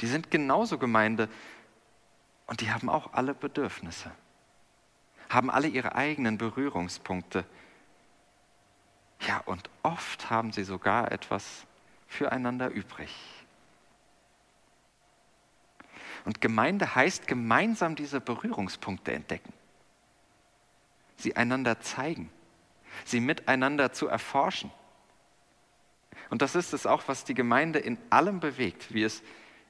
Die 0.00 0.06
sind 0.06 0.30
genauso 0.30 0.78
Gemeinde 0.78 1.28
und 2.46 2.60
die 2.60 2.70
haben 2.70 2.88
auch 2.88 3.12
alle 3.12 3.34
Bedürfnisse, 3.34 4.10
haben 5.28 5.50
alle 5.50 5.68
ihre 5.68 5.94
eigenen 5.94 6.38
Berührungspunkte. 6.38 7.44
Ja, 9.26 9.38
und 9.46 9.70
oft 9.82 10.30
haben 10.30 10.52
sie 10.52 10.64
sogar 10.64 11.12
etwas 11.12 11.66
füreinander 12.08 12.70
übrig. 12.70 13.14
Und 16.24 16.40
Gemeinde 16.40 16.94
heißt 16.94 17.26
gemeinsam 17.26 17.96
diese 17.96 18.20
Berührungspunkte 18.20 19.12
entdecken, 19.12 19.52
sie 21.16 21.36
einander 21.36 21.80
zeigen, 21.80 22.30
sie 23.04 23.20
miteinander 23.20 23.92
zu 23.92 24.06
erforschen 24.06 24.70
und 26.32 26.40
das 26.40 26.54
ist 26.54 26.72
es 26.72 26.86
auch, 26.86 27.02
was 27.08 27.24
die 27.24 27.34
Gemeinde 27.34 27.78
in 27.78 27.98
allem 28.08 28.40
bewegt, 28.40 28.94
wie 28.94 29.02
es 29.02 29.22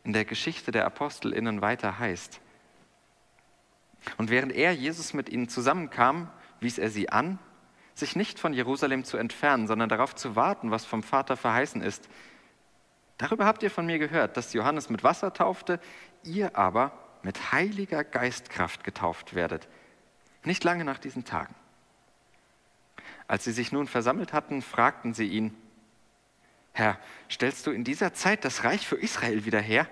in 0.04 0.12
der 0.12 0.24
Geschichte 0.24 0.70
der 0.70 0.86
ApostelInnen 0.86 1.60
weiter 1.60 1.98
heißt. 1.98 2.40
Und 4.16 4.30
während 4.30 4.52
er, 4.52 4.72
Jesus, 4.72 5.12
mit 5.12 5.28
ihnen 5.28 5.48
zusammenkam, 5.48 6.30
wies 6.60 6.78
er 6.78 6.88
sie 6.88 7.08
an, 7.08 7.40
sich 7.94 8.16
nicht 8.16 8.38
von 8.38 8.52
Jerusalem 8.52 9.04
zu 9.04 9.16
entfernen, 9.16 9.66
sondern 9.66 9.88
darauf 9.88 10.14
zu 10.14 10.36
warten, 10.36 10.70
was 10.70 10.84
vom 10.84 11.02
Vater 11.02 11.36
verheißen 11.36 11.82
ist. 11.82 12.08
Darüber 13.18 13.44
habt 13.44 13.62
ihr 13.62 13.70
von 13.70 13.86
mir 13.86 13.98
gehört, 13.98 14.36
dass 14.36 14.52
Johannes 14.52 14.90
mit 14.90 15.04
Wasser 15.04 15.32
taufte, 15.32 15.78
ihr 16.22 16.56
aber 16.56 16.92
mit 17.22 17.52
heiliger 17.52 18.02
Geistkraft 18.04 18.84
getauft 18.84 19.34
werdet. 19.34 19.68
Nicht 20.44 20.64
lange 20.64 20.84
nach 20.84 20.98
diesen 20.98 21.24
Tagen. 21.24 21.54
Als 23.28 23.44
sie 23.44 23.52
sich 23.52 23.72
nun 23.72 23.86
versammelt 23.86 24.32
hatten, 24.32 24.62
fragten 24.62 25.14
sie 25.14 25.26
ihn, 25.26 25.56
Herr, 26.72 26.98
stellst 27.30 27.66
du 27.66 27.70
in 27.70 27.84
dieser 27.84 28.14
Zeit 28.14 28.44
das 28.44 28.64
Reich 28.64 28.86
für 28.86 28.96
Israel 28.96 29.44
wieder 29.44 29.60
her? 29.60 29.86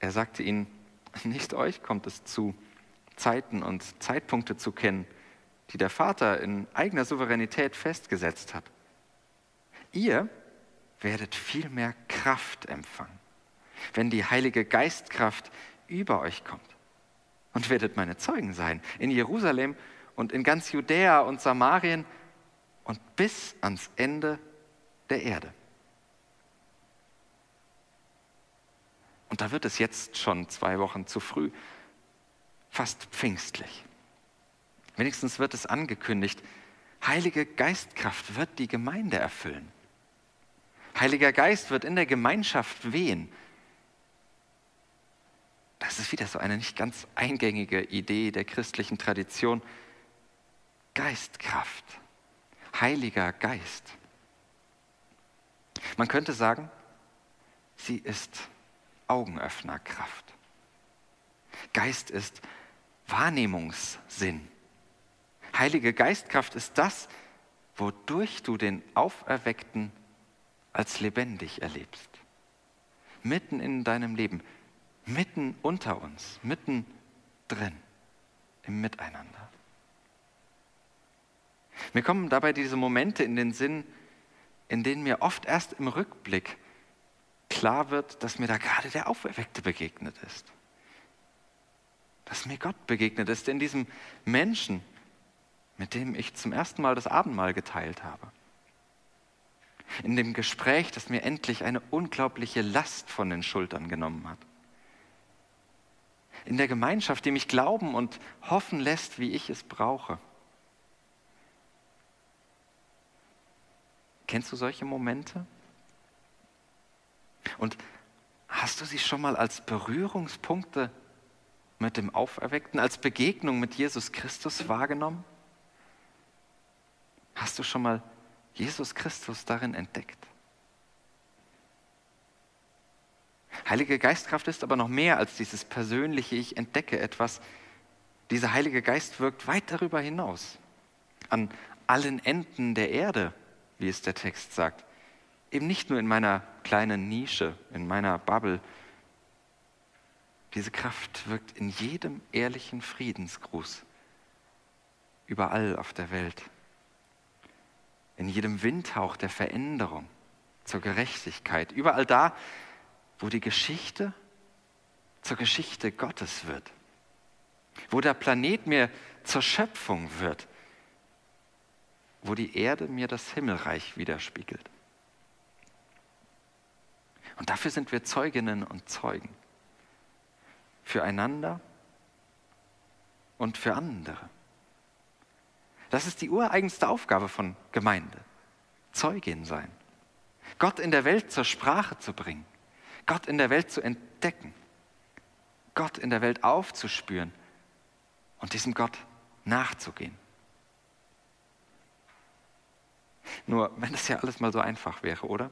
Er 0.00 0.12
sagte 0.12 0.42
ihnen, 0.42 0.66
nicht 1.24 1.54
euch 1.54 1.82
kommt 1.82 2.06
es 2.06 2.24
zu, 2.24 2.54
Zeiten 3.16 3.62
und 3.62 4.00
Zeitpunkte 4.02 4.56
zu 4.56 4.70
kennen, 4.70 5.06
die 5.70 5.78
der 5.78 5.90
Vater 5.90 6.40
in 6.40 6.66
eigener 6.74 7.04
Souveränität 7.04 7.76
festgesetzt 7.76 8.54
hat. 8.54 8.64
Ihr 9.92 10.28
werdet 11.00 11.34
viel 11.34 11.68
mehr 11.68 11.94
Kraft 12.08 12.66
empfangen, 12.66 13.18
wenn 13.94 14.10
die 14.10 14.24
Heilige 14.24 14.64
Geistkraft 14.64 15.50
über 15.86 16.20
euch 16.20 16.44
kommt. 16.44 16.62
Und 17.54 17.70
werdet 17.70 17.96
meine 17.96 18.16
Zeugen 18.16 18.52
sein 18.52 18.82
in 18.98 19.10
Jerusalem 19.10 19.74
und 20.14 20.32
in 20.32 20.44
ganz 20.44 20.72
Judäa 20.72 21.20
und 21.20 21.40
Samarien 21.40 22.04
und 22.84 23.16
bis 23.16 23.56
ans 23.60 23.90
Ende 23.96 24.38
der 25.10 25.22
Erde. 25.22 25.52
Und 29.28 29.40
da 29.40 29.50
wird 29.50 29.64
es 29.64 29.78
jetzt 29.78 30.16
schon 30.16 30.48
zwei 30.48 30.78
Wochen 30.78 31.06
zu 31.06 31.20
früh, 31.20 31.50
fast 32.70 33.04
pfingstlich. 33.06 33.84
Wenigstens 34.98 35.38
wird 35.38 35.54
es 35.54 35.64
angekündigt, 35.64 36.42
Heilige 37.06 37.46
Geistkraft 37.46 38.34
wird 38.34 38.58
die 38.58 38.66
Gemeinde 38.66 39.16
erfüllen. 39.16 39.70
Heiliger 40.98 41.32
Geist 41.32 41.70
wird 41.70 41.84
in 41.84 41.94
der 41.94 42.06
Gemeinschaft 42.06 42.92
wehen. 42.92 43.32
Das 45.78 46.00
ist 46.00 46.10
wieder 46.10 46.26
so 46.26 46.40
eine 46.40 46.56
nicht 46.56 46.76
ganz 46.76 47.06
eingängige 47.14 47.82
Idee 47.82 48.32
der 48.32 48.44
christlichen 48.44 48.98
Tradition. 48.98 49.62
Geistkraft, 50.94 51.84
Heiliger 52.80 53.32
Geist. 53.32 53.84
Man 55.96 56.08
könnte 56.08 56.32
sagen, 56.32 56.68
sie 57.76 57.98
ist 57.98 58.48
Augenöffnerkraft. 59.06 60.24
Geist 61.72 62.10
ist 62.10 62.42
Wahrnehmungssinn. 63.06 64.48
Heilige 65.58 65.92
Geistkraft 65.92 66.54
ist 66.54 66.78
das, 66.78 67.08
wodurch 67.76 68.42
du 68.44 68.56
den 68.56 68.82
Auferweckten 68.94 69.92
als 70.72 71.00
lebendig 71.00 71.62
erlebst. 71.62 72.08
Mitten 73.24 73.58
in 73.58 73.82
deinem 73.82 74.14
Leben, 74.14 74.42
mitten 75.04 75.56
unter 75.62 76.00
uns, 76.00 76.38
mitten 76.44 76.86
drin, 77.48 77.76
im 78.64 78.80
Miteinander. 78.80 79.50
Mir 81.92 82.02
kommen 82.02 82.28
dabei 82.28 82.52
diese 82.52 82.76
Momente 82.76 83.24
in 83.24 83.34
den 83.34 83.52
Sinn, 83.52 83.84
in 84.68 84.84
denen 84.84 85.02
mir 85.02 85.22
oft 85.22 85.46
erst 85.46 85.72
im 85.74 85.88
Rückblick 85.88 86.56
klar 87.48 87.90
wird, 87.90 88.22
dass 88.22 88.38
mir 88.38 88.46
da 88.46 88.58
gerade 88.58 88.90
der 88.90 89.08
Auferweckte 89.08 89.62
begegnet 89.62 90.14
ist. 90.26 90.52
Dass 92.26 92.46
mir 92.46 92.58
Gott 92.58 92.86
begegnet 92.86 93.28
ist 93.28 93.48
in 93.48 93.58
diesem 93.58 93.86
Menschen, 94.24 94.82
mit 95.78 95.94
dem 95.94 96.14
ich 96.14 96.34
zum 96.34 96.52
ersten 96.52 96.82
Mal 96.82 96.94
das 96.94 97.06
Abendmahl 97.06 97.54
geteilt 97.54 98.04
habe. 98.04 98.30
In 100.02 100.16
dem 100.16 100.34
Gespräch, 100.34 100.90
das 100.90 101.08
mir 101.08 101.22
endlich 101.22 101.64
eine 101.64 101.80
unglaubliche 101.90 102.60
Last 102.60 103.08
von 103.10 103.30
den 103.30 103.42
Schultern 103.42 103.88
genommen 103.88 104.28
hat. 104.28 104.38
In 106.44 106.56
der 106.56 106.68
Gemeinschaft, 106.68 107.24
die 107.24 107.30
mich 107.30 107.48
glauben 107.48 107.94
und 107.94 108.20
hoffen 108.42 108.80
lässt, 108.80 109.18
wie 109.18 109.30
ich 109.30 109.48
es 109.48 109.62
brauche. 109.62 110.18
Kennst 114.26 114.52
du 114.52 114.56
solche 114.56 114.84
Momente? 114.84 115.46
Und 117.56 117.78
hast 118.48 118.80
du 118.80 118.84
sie 118.84 118.98
schon 118.98 119.20
mal 119.20 119.36
als 119.36 119.64
Berührungspunkte 119.64 120.90
mit 121.78 121.96
dem 121.96 122.14
Auferweckten, 122.14 122.78
als 122.78 122.98
Begegnung 122.98 123.58
mit 123.58 123.74
Jesus 123.74 124.12
Christus 124.12 124.68
wahrgenommen? 124.68 125.24
Hast 127.38 127.56
du 127.56 127.62
schon 127.62 127.82
mal 127.82 128.02
Jesus 128.54 128.96
Christus 128.96 129.44
darin 129.44 129.74
entdeckt? 129.74 130.18
Heilige 133.68 133.98
Geistkraft 133.98 134.48
ist 134.48 134.64
aber 134.64 134.74
noch 134.74 134.88
mehr 134.88 135.18
als 135.18 135.36
dieses 135.36 135.64
persönliche 135.64 136.34
Ich 136.34 136.56
entdecke 136.56 136.98
etwas. 136.98 137.40
Dieser 138.30 138.52
Heilige 138.52 138.82
Geist 138.82 139.20
wirkt 139.20 139.46
weit 139.46 139.70
darüber 139.70 140.00
hinaus. 140.00 140.58
An 141.28 141.48
allen 141.86 142.24
Enden 142.24 142.74
der 142.74 142.90
Erde, 142.90 143.32
wie 143.78 143.88
es 143.88 144.02
der 144.02 144.14
Text 144.14 144.54
sagt. 144.54 144.84
Eben 145.52 145.68
nicht 145.68 145.90
nur 145.90 146.00
in 146.00 146.08
meiner 146.08 146.42
kleinen 146.64 147.08
Nische, 147.08 147.56
in 147.72 147.86
meiner 147.86 148.18
Bubble. 148.18 148.60
Diese 150.54 150.72
Kraft 150.72 151.28
wirkt 151.28 151.56
in 151.56 151.68
jedem 151.68 152.20
ehrlichen 152.32 152.82
Friedensgruß, 152.82 153.84
überall 155.26 155.76
auf 155.76 155.92
der 155.92 156.10
Welt 156.10 156.42
in 158.18 158.28
jedem 158.28 158.62
Windhauch 158.62 159.16
der 159.16 159.30
Veränderung 159.30 160.08
zur 160.64 160.80
Gerechtigkeit, 160.80 161.72
überall 161.72 162.04
da, 162.04 162.36
wo 163.20 163.28
die 163.28 163.40
Geschichte 163.40 164.12
zur 165.22 165.36
Geschichte 165.36 165.92
Gottes 165.92 166.46
wird, 166.46 166.70
wo 167.90 168.00
der 168.00 168.14
Planet 168.14 168.66
mir 168.66 168.90
zur 169.22 169.40
Schöpfung 169.40 170.10
wird, 170.18 170.48
wo 172.22 172.34
die 172.34 172.56
Erde 172.56 172.88
mir 172.88 173.06
das 173.06 173.32
Himmelreich 173.32 173.96
widerspiegelt. 173.96 174.68
Und 177.36 177.50
dafür 177.50 177.70
sind 177.70 177.92
wir 177.92 178.02
Zeuginnen 178.02 178.64
und 178.64 178.88
Zeugen. 178.88 179.28
Füreinander 180.82 181.60
und 183.36 183.56
für 183.56 183.74
andere. 183.74 184.28
Das 185.90 186.06
ist 186.06 186.20
die 186.20 186.30
ureigenste 186.30 186.88
Aufgabe 186.88 187.28
von 187.28 187.56
Gemeinde. 187.72 188.18
Zeugin 188.92 189.44
sein. 189.44 189.70
Gott 190.58 190.78
in 190.78 190.90
der 190.90 191.04
Welt 191.04 191.30
zur 191.30 191.44
Sprache 191.44 191.98
zu 191.98 192.12
bringen. 192.12 192.44
Gott 193.06 193.26
in 193.26 193.38
der 193.38 193.50
Welt 193.50 193.70
zu 193.70 193.80
entdecken. 193.80 194.54
Gott 195.74 195.98
in 195.98 196.10
der 196.10 196.20
Welt 196.20 196.44
aufzuspüren 196.44 197.32
und 198.38 198.52
diesem 198.52 198.74
Gott 198.74 198.98
nachzugehen. 199.44 200.16
Nur, 203.46 203.70
wenn 203.76 203.92
das 203.92 204.08
ja 204.08 204.18
alles 204.18 204.40
mal 204.40 204.52
so 204.52 204.60
einfach 204.60 205.02
wäre, 205.02 205.26
oder? 205.26 205.50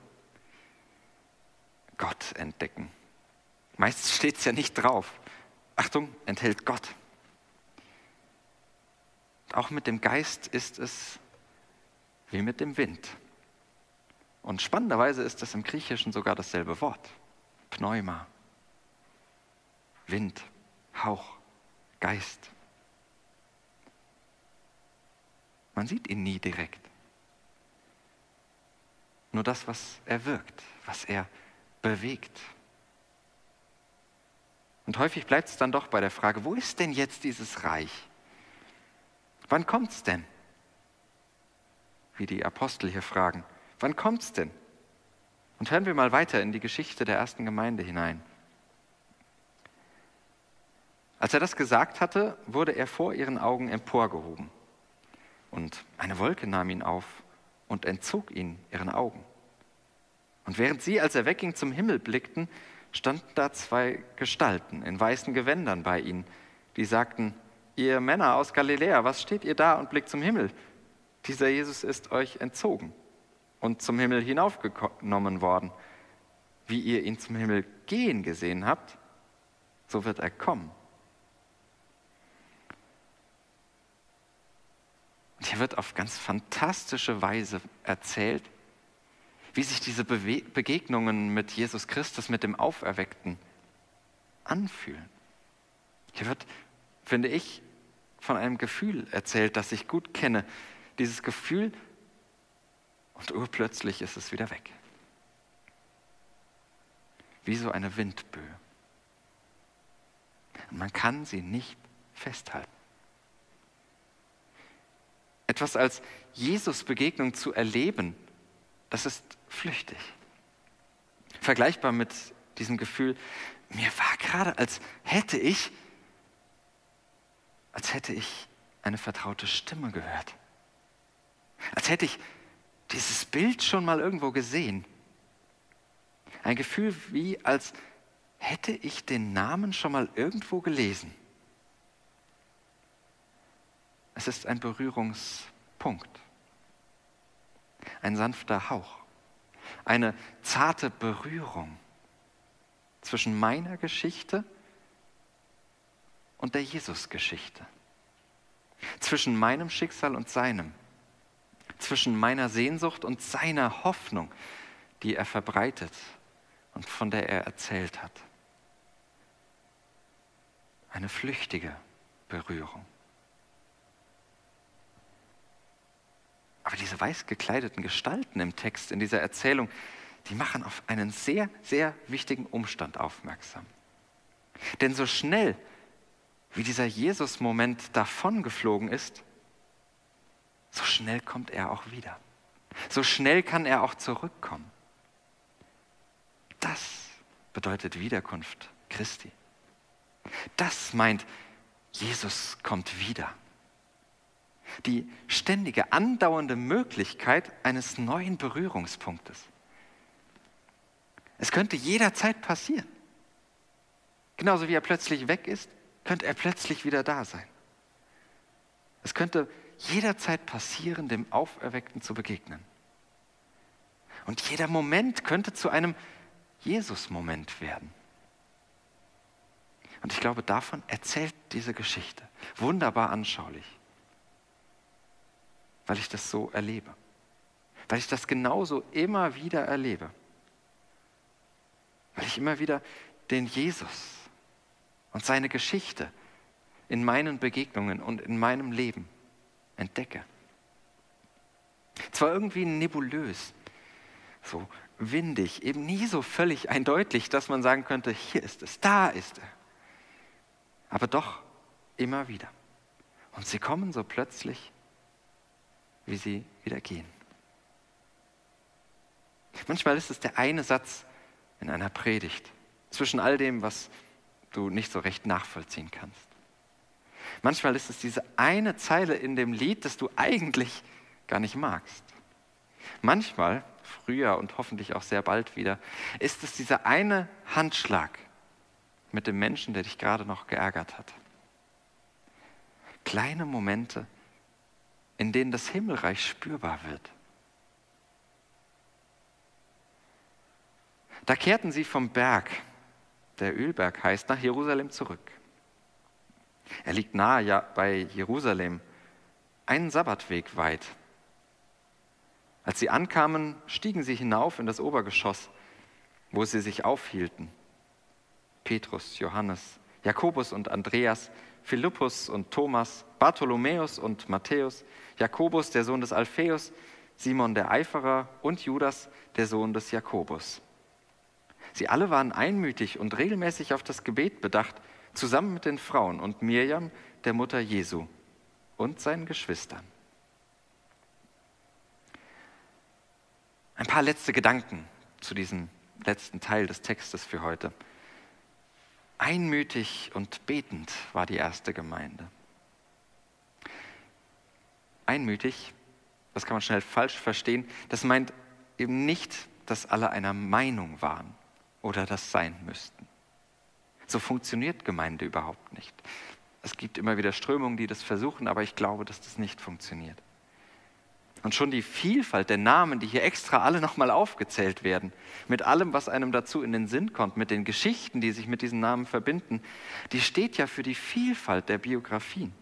Gott 1.99 2.35
entdecken. 2.37 2.90
Meistens 3.77 4.16
steht 4.16 4.38
es 4.38 4.44
ja 4.44 4.53
nicht 4.53 4.75
drauf. 4.75 5.12
Achtung, 5.77 6.14
enthält 6.25 6.66
Gott. 6.66 6.88
Auch 9.53 9.71
mit 9.71 9.87
dem 9.87 10.01
Geist 10.01 10.49
ist 10.49 10.79
es 10.79 11.19
wie 12.31 12.43
mit 12.43 12.61
dem 12.61 12.77
Wind. 12.77 13.09
Und 14.43 14.63
spannenderweise 14.63 15.23
ist 15.23 15.43
das 15.43 15.55
im 15.55 15.63
Griechischen 15.63 16.13
sogar 16.13 16.35
dasselbe 16.35 16.81
Wort. 16.81 17.11
Pneuma. 17.71 18.27
Wind, 20.07 20.43
Hauch, 21.03 21.37
Geist. 22.01 22.51
Man 25.75 25.87
sieht 25.87 26.09
ihn 26.09 26.23
nie 26.23 26.39
direkt. 26.39 26.81
Nur 29.33 29.43
das, 29.43 29.67
was 29.67 30.01
er 30.07 30.25
wirkt, 30.25 30.63
was 30.87 31.05
er 31.05 31.29
bewegt. 31.83 32.41
Und 34.87 34.99
häufig 34.99 35.27
bleibt 35.27 35.49
es 35.49 35.57
dann 35.57 35.73
doch 35.73 35.89
bei 35.89 36.01
der 36.01 36.11
Frage, 36.11 36.45
wo 36.45 36.55
ist 36.55 36.79
denn 36.79 36.93
jetzt 36.93 37.25
dieses 37.25 37.65
Reich? 37.65 38.09
Wann 39.49 39.67
kommt's 39.67 40.03
denn? 40.03 40.25
Wie 42.17 42.27
die 42.27 42.45
Apostel 42.45 42.91
hier 42.91 43.03
fragen. 43.03 43.45
Wann 43.79 43.95
kommt's 43.95 44.33
denn? 44.33 44.51
Und 45.59 45.71
hören 45.71 45.87
wir 45.87 45.95
mal 45.95 46.13
weiter 46.13 46.41
in 46.43 46.53
die 46.53 46.61
Geschichte 46.61 47.05
der 47.05 47.17
ersten 47.17 47.45
Gemeinde 47.45 47.83
hinein. 47.83 48.23
Als 51.19 51.33
er 51.33 51.41
das 51.41 51.57
gesagt 51.57 52.01
hatte, 52.01 52.37
wurde 52.47 52.73
er 52.73 52.87
vor 52.87 53.15
ihren 53.15 53.39
Augen 53.39 53.69
emporgehoben. 53.69 54.51
Und 55.51 55.85
eine 55.97 56.19
Wolke 56.19 56.47
nahm 56.47 56.69
ihn 56.69 56.83
auf 56.83 57.23
und 57.69 57.87
entzog 57.87 58.31
ihn 58.31 58.59
ihren 58.71 58.91
Augen. 58.91 59.25
Und 60.45 60.59
während 60.59 60.83
sie, 60.83 61.01
als 61.01 61.15
er 61.15 61.25
wegging, 61.25 61.55
zum 61.55 61.73
Himmel 61.73 61.99
blickten, 61.99 62.49
standen 62.93 63.27
da 63.35 63.53
zwei 63.53 64.03
Gestalten 64.17 64.83
in 64.83 64.99
weißen 64.99 65.35
Gewändern 65.35 65.83
bei 65.83 66.01
ihnen, 66.01 66.27
die 66.77 66.85
sagten, 66.85 67.35
ihr 67.77 68.01
Männer 68.01 68.35
aus 68.35 68.53
Galiläa, 68.53 69.05
was 69.05 69.23
steht 69.23 69.45
ihr 69.45 69.55
da 69.55 69.75
und 69.75 69.91
blickt 69.91 70.09
zum 70.09 70.23
Himmel? 70.23 70.51
Dieser 71.27 71.49
Jesus 71.49 71.85
ist 71.85 72.12
euch 72.12 72.37
entzogen 72.41 72.93
und 73.61 73.83
zum 73.83 73.99
Himmel 73.99 74.23
hinaufgenommen 74.23 75.41
worden. 75.41 75.71
Wie 76.67 76.81
ihr 76.81 77.03
ihn 77.05 77.19
zum 77.19 77.37
Himmel 77.37 77.65
gehen 77.87 78.23
gesehen 78.23 78.67
habt, 78.67 78.99
so 79.87 80.05
wird 80.05 80.19
er 80.19 80.31
kommen. 80.31 80.71
Und 85.39 85.47
hier 85.47 85.59
wird 85.59 85.79
auf 85.79 85.95
ganz 85.95 86.17
fantastische 86.17 87.23
Weise 87.23 87.61
erzählt, 87.85 88.43
wie 89.55 89.62
sich 89.62 89.81
diese 89.81 90.05
Bewe 90.05 90.43
Begegnungen 90.43 91.29
mit 91.29 91.53
Jesus 91.53 91.87
Christus, 91.89 92.29
mit 92.29 92.43
dem 92.43 92.57
Auferweckten 92.57 93.39
anfühlen. 94.45 95.09
Hier 96.12 96.27
wird, 96.27 96.47
finde 97.05 97.29
ich, 97.29 97.62
von 98.27 98.37
einem 98.37 98.59
Gefühl 98.59 99.07
erzählt, 99.12 99.57
das 99.57 99.73
ich 99.73 99.87
gut 99.87 100.12
kenne. 100.12 100.45
Dieses 100.99 101.23
Gefühl, 101.23 101.73
und 103.15 103.33
urplötzlich 103.33 104.03
ist 104.03 104.17
es 104.17 104.33
wieder 104.33 104.51
weg. 104.51 104.71
Wie 107.45 107.57
so 107.57 107.71
eine 107.71 107.97
Windböe. 107.97 108.43
Man 110.71 110.93
kann 110.93 111.25
sie 111.25 111.41
nicht 111.41 111.79
festhalten. 112.12 112.69
Etwas 115.47 115.77
als 115.77 116.03
Jesus-Begegnung 116.35 117.33
zu 117.33 117.55
erleben, 117.55 118.17
das 118.91 119.07
ist 119.07 119.25
flüchtig. 119.49 119.99
Vergleichbar 121.41 121.93
mit 121.93 122.12
diesem 122.59 122.77
Gefühl, 122.77 123.17
mir 123.69 123.91
war 123.99 124.17
gerade, 124.19 124.59
als 124.59 124.81
hätte 125.05 125.39
ich 125.39 125.71
als 127.77 127.93
hätte 127.93 128.15
ich 128.15 128.49
eine 128.81 128.97
vertraute 128.97 129.47
Stimme 129.47 129.91
gehört. 129.91 130.35
Als 131.75 131.91
hätte 131.91 132.07
ich 132.07 132.19
dieses 132.91 133.27
Bild 133.27 133.62
schon 133.62 133.85
mal 133.85 134.01
irgendwo 134.01 134.33
gesehen. 134.33 134.87
Ein 136.43 136.57
Gefühl 136.57 136.97
wie, 137.11 137.45
als 137.45 137.75
hätte 138.39 138.73
ich 138.73 139.05
den 139.05 139.35
Namen 139.35 139.75
schon 139.75 139.93
mal 139.93 140.09
irgendwo 140.15 140.62
gelesen. 140.62 141.15
Es 144.15 144.27
ist 144.27 144.47
ein 144.47 144.59
Berührungspunkt, 144.59 146.09
ein 148.01 148.17
sanfter 148.17 148.71
Hauch, 148.71 149.01
eine 149.85 150.15
zarte 150.41 150.89
Berührung 150.89 151.77
zwischen 153.03 153.39
meiner 153.39 153.77
Geschichte 153.77 154.39
und 154.39 154.56
und 156.38 156.55
der 156.55 156.62
Jesus-Geschichte. 156.62 157.64
Zwischen 159.01 159.37
meinem 159.37 159.70
Schicksal 159.70 160.14
und 160.14 160.29
seinem. 160.29 160.72
zwischen 161.79 162.16
meiner 162.16 162.49
Sehnsucht 162.49 163.05
und 163.05 163.20
seiner 163.20 163.85
Hoffnung, 163.85 164.33
die 165.03 165.14
er 165.14 165.27
verbreitet 165.27 165.92
und 166.75 166.87
von 166.88 167.11
der 167.11 167.29
er 167.29 167.42
erzählt 167.42 168.03
hat. 168.03 168.12
Eine 170.90 171.09
flüchtige 171.09 171.77
Berührung. 172.29 172.85
Aber 176.64 176.77
diese 176.77 176.99
weiß 176.99 177.27
gekleideten 177.27 177.83
Gestalten 177.83 178.40
im 178.40 178.57
Text, 178.57 178.90
in 178.90 178.99
dieser 178.99 179.20
Erzählung, 179.20 179.68
die 180.29 180.35
machen 180.35 180.64
auf 180.64 180.83
einen 180.87 181.11
sehr, 181.11 181.49
sehr 181.62 181.94
wichtigen 182.09 182.46
Umstand 182.46 182.99
aufmerksam. 182.99 183.64
Denn 184.81 184.94
so 184.94 185.07
schnell, 185.07 185.57
wie 186.57 186.62
dieser 186.62 186.87
Jesus-Moment 186.87 187.95
davongeflogen 187.95 188.88
ist, 188.88 189.23
so 190.71 190.85
schnell 190.85 191.21
kommt 191.21 191.51
er 191.51 191.71
auch 191.71 191.90
wieder. 191.90 192.19
So 192.88 193.03
schnell 193.03 193.42
kann 193.42 193.66
er 193.66 193.83
auch 193.83 193.95
zurückkommen. 193.95 194.71
Das 196.61 197.11
bedeutet 197.53 197.99
Wiederkunft 198.01 198.71
Christi. 198.88 199.31
Das 200.57 200.95
meint, 200.95 201.27
Jesus 201.92 202.59
kommt 202.62 202.99
wieder. 203.01 203.33
Die 204.85 205.09
ständige, 205.29 205.92
andauernde 205.92 206.57
Möglichkeit 206.57 207.53
eines 207.62 207.99
neuen 207.99 208.37
Berührungspunktes. 208.37 209.45
Es 211.38 211.53
könnte 211.53 211.77
jederzeit 211.77 212.40
passieren. 212.40 212.88
Genauso 214.37 214.69
wie 214.69 214.75
er 214.75 214.81
plötzlich 214.81 215.29
weg 215.29 215.47
ist, 215.47 215.71
könnte 216.07 216.25
er 216.25 216.35
plötzlich 216.35 216.85
wieder 216.85 217.03
da 217.03 217.25
sein. 217.25 217.47
Es 219.03 219.12
könnte 219.12 219.49
jederzeit 219.79 220.47
passieren, 220.47 221.09
dem 221.09 221.31
Auferweckten 221.33 222.01
zu 222.01 222.14
begegnen. 222.14 222.61
Und 224.25 224.40
jeder 224.49 224.69
Moment 224.69 225.25
könnte 225.25 225.53
zu 225.53 225.69
einem 225.69 225.97
Jesus-Moment 226.61 227.61
werden. 227.61 227.92
Und 230.03 230.12
ich 230.12 230.21
glaube, 230.21 230.45
davon 230.45 230.83
erzählt 230.87 231.35
diese 231.51 231.75
Geschichte 231.75 232.23
wunderbar 232.55 233.11
anschaulich, 233.11 233.66
weil 235.87 235.99
ich 235.99 236.09
das 236.09 236.31
so 236.31 236.51
erlebe, 236.53 236.95
weil 237.88 237.99
ich 237.99 238.07
das 238.07 238.29
genauso 238.29 238.85
immer 238.92 239.35
wieder 239.35 239.64
erlebe, 239.64 240.11
weil 242.14 242.27
ich 242.27 242.38
immer 242.38 242.61
wieder 242.61 242.81
den 243.31 243.47
Jesus 243.47 244.15
und 245.16 245.24
seine 245.24 245.48
Geschichte 245.48 246.12
in 246.90 247.02
meinen 247.02 247.38
Begegnungen 247.38 248.02
und 248.02 248.20
in 248.20 248.38
meinem 248.38 248.70
Leben 248.70 249.09
entdecke. 249.79 250.22
Zwar 252.11 252.35
irgendwie 252.35 252.66
nebulös, 252.66 253.55
so 254.42 254.68
windig, 254.98 255.62
eben 255.62 255.87
nie 255.87 256.05
so 256.05 256.20
völlig 256.20 256.68
eindeutig, 256.68 257.31
dass 257.31 257.48
man 257.48 257.62
sagen 257.62 257.87
könnte, 257.87 258.11
hier 258.11 258.42
ist 258.42 258.62
es, 258.62 258.79
da 258.79 259.09
ist 259.09 259.38
er. 259.38 259.48
Aber 260.90 261.07
doch 261.07 261.40
immer 261.96 262.29
wieder. 262.29 262.50
Und 263.37 263.46
sie 263.46 263.59
kommen 263.59 263.94
so 263.94 264.05
plötzlich, 264.05 264.70
wie 266.05 266.16
sie 266.16 266.44
wieder 266.62 266.83
gehen. 266.83 267.07
Manchmal 269.66 269.96
ist 269.96 270.11
es 270.11 270.20
der 270.20 270.37
eine 270.37 270.62
Satz 270.62 271.07
in 271.61 271.70
einer 271.70 271.88
Predigt 271.88 272.52
zwischen 272.90 273.18
all 273.18 273.38
dem, 273.38 273.62
was 273.62 273.88
du 274.57 274.71
nicht 274.71 274.90
so 274.90 274.99
recht 274.99 275.27
nachvollziehen 275.27 275.90
kannst. 275.90 276.27
Manchmal 277.42 277.77
ist 277.77 277.90
es 277.90 277.99
diese 277.99 278.25
eine 278.37 278.77
Zeile 278.77 279.14
in 279.14 279.37
dem 279.37 279.53
Lied, 279.53 279.85
das 279.85 279.97
du 279.97 280.09
eigentlich 280.16 280.83
gar 281.27 281.40
nicht 281.40 281.57
magst. 281.57 282.05
Manchmal, 283.03 283.64
früher 283.83 284.38
und 284.38 284.59
hoffentlich 284.59 284.95
auch 284.95 285.03
sehr 285.03 285.23
bald 285.23 285.57
wieder, 285.57 285.79
ist 286.19 286.42
es 286.45 286.53
dieser 286.53 286.87
eine 286.87 287.29
Handschlag 287.55 288.19
mit 289.12 289.27
dem 289.27 289.38
Menschen, 289.38 289.75
der 289.75 289.83
dich 289.83 289.99
gerade 289.99 290.25
noch 290.25 290.47
geärgert 290.47 290.97
hat. 290.99 291.12
Kleine 293.05 293.45
Momente, 293.45 294.07
in 295.19 295.33
denen 295.33 295.51
das 295.51 295.69
Himmelreich 295.69 296.25
spürbar 296.25 296.81
wird. 296.88 297.11
Da 301.25 301.35
kehrten 301.35 301.73
sie 301.73 301.85
vom 301.85 302.09
Berg 302.11 302.51
der 303.38 303.59
Ölberg 303.59 304.03
heißt, 304.03 304.29
nach 304.29 304.38
Jerusalem 304.38 304.90
zurück. 304.90 305.31
Er 306.85 306.92
liegt 306.92 307.14
nahe 307.14 307.42
ja, 307.42 307.61
bei 307.75 308.09
Jerusalem, 308.14 308.81
einen 309.66 309.90
Sabbatweg 309.90 310.57
weit. 310.57 310.87
Als 312.64 312.81
sie 312.81 312.90
ankamen, 312.90 313.55
stiegen 313.66 314.03
sie 314.03 314.14
hinauf 314.14 314.59
in 314.59 314.66
das 314.66 314.81
Obergeschoss, 314.81 315.51
wo 316.33 316.44
sie 316.44 316.61
sich 316.61 316.85
aufhielten. 316.85 317.49
Petrus, 318.64 319.18
Johannes, 319.20 319.79
Jakobus 320.03 320.53
und 320.53 320.68
Andreas, 320.68 321.31
Philippus 321.62 322.29
und 322.29 322.51
Thomas, 322.51 323.05
Bartholomäus 323.18 323.99
und 323.99 324.29
Matthäus, 324.29 324.85
Jakobus, 325.18 325.70
der 325.70 325.85
Sohn 325.85 326.01
des 326.01 326.12
Alpheus, 326.12 326.72
Simon 327.16 327.55
der 327.55 327.70
Eiferer 327.70 328.29
und 328.42 328.61
Judas, 328.64 329.09
der 329.37 329.46
Sohn 329.46 329.72
des 329.72 329.90
Jakobus. 329.90 330.61
Sie 331.77 331.91
alle 331.91 332.09
waren 332.09 332.33
einmütig 332.33 332.99
und 332.99 333.19
regelmäßig 333.19 333.75
auf 333.75 333.83
das 333.83 334.03
Gebet 334.03 334.41
bedacht, 334.41 334.77
zusammen 335.12 335.53
mit 335.53 335.67
den 335.67 335.77
Frauen 335.77 336.21
und 336.21 336.41
Mirjam, 336.41 336.91
der 337.25 337.35
Mutter 337.35 337.61
Jesu, 337.61 338.07
und 338.79 338.99
seinen 338.99 339.27
Geschwistern. 339.27 339.85
Ein 343.75 343.85
paar 343.85 344.01
letzte 344.01 344.33
Gedanken 344.33 344.89
zu 345.21 345.35
diesem 345.35 345.69
letzten 346.07 346.41
Teil 346.41 346.67
des 346.67 346.81
Textes 346.81 347.27
für 347.27 347.43
heute. 347.43 347.75
Einmütig 349.19 350.12
und 350.15 350.47
betend 350.47 350.91
war 351.12 351.27
die 351.27 351.37
erste 351.37 351.75
Gemeinde. 351.75 352.27
Einmütig, 355.05 355.75
das 356.33 356.47
kann 356.47 356.55
man 356.55 356.62
schnell 356.62 356.81
falsch 356.81 357.19
verstehen, 357.19 357.69
das 357.91 358.03
meint 358.03 358.33
eben 358.79 359.05
nicht, 359.05 359.47
dass 359.67 359.85
alle 359.85 360.09
einer 360.09 360.33
Meinung 360.33 361.03
waren 361.03 361.35
oder 361.83 362.07
das 362.07 362.31
sein 362.31 362.55
müssten. 362.65 363.07
So 364.07 364.19
funktioniert 364.19 364.85
Gemeinde 364.85 365.25
überhaupt 365.25 365.73
nicht. 365.73 365.95
Es 366.62 366.77
gibt 366.77 366.99
immer 366.99 367.17
wieder 367.17 367.33
Strömungen, 367.33 367.77
die 367.77 367.87
das 367.87 368.03
versuchen, 368.03 368.49
aber 368.49 368.62
ich 368.62 368.75
glaube, 368.75 369.05
dass 369.05 369.21
das 369.21 369.39
nicht 369.39 369.61
funktioniert. 369.61 370.21
Und 371.43 371.55
schon 371.55 371.71
die 371.71 371.83
Vielfalt 371.83 372.51
der 372.51 372.59
Namen, 372.59 372.99
die 372.99 373.07
hier 373.07 373.23
extra 373.23 373.59
alle 373.59 373.81
nochmal 373.81 374.11
aufgezählt 374.11 374.83
werden, 374.83 375.12
mit 375.47 375.62
allem, 375.62 375.93
was 375.93 376.09
einem 376.09 376.33
dazu 376.33 376.62
in 376.62 376.73
den 376.73 376.89
Sinn 376.89 377.12
kommt, 377.12 377.37
mit 377.37 377.53
den 377.53 377.65
Geschichten, 377.65 378.21
die 378.21 378.33
sich 378.33 378.49
mit 378.49 378.62
diesen 378.62 378.81
Namen 378.81 379.07
verbinden, 379.07 379.62
die 380.11 380.21
steht 380.21 380.57
ja 380.57 380.67
für 380.67 380.83
die 380.83 380.97
Vielfalt 380.97 381.69
der 381.69 381.79
Biografien, 381.79 382.53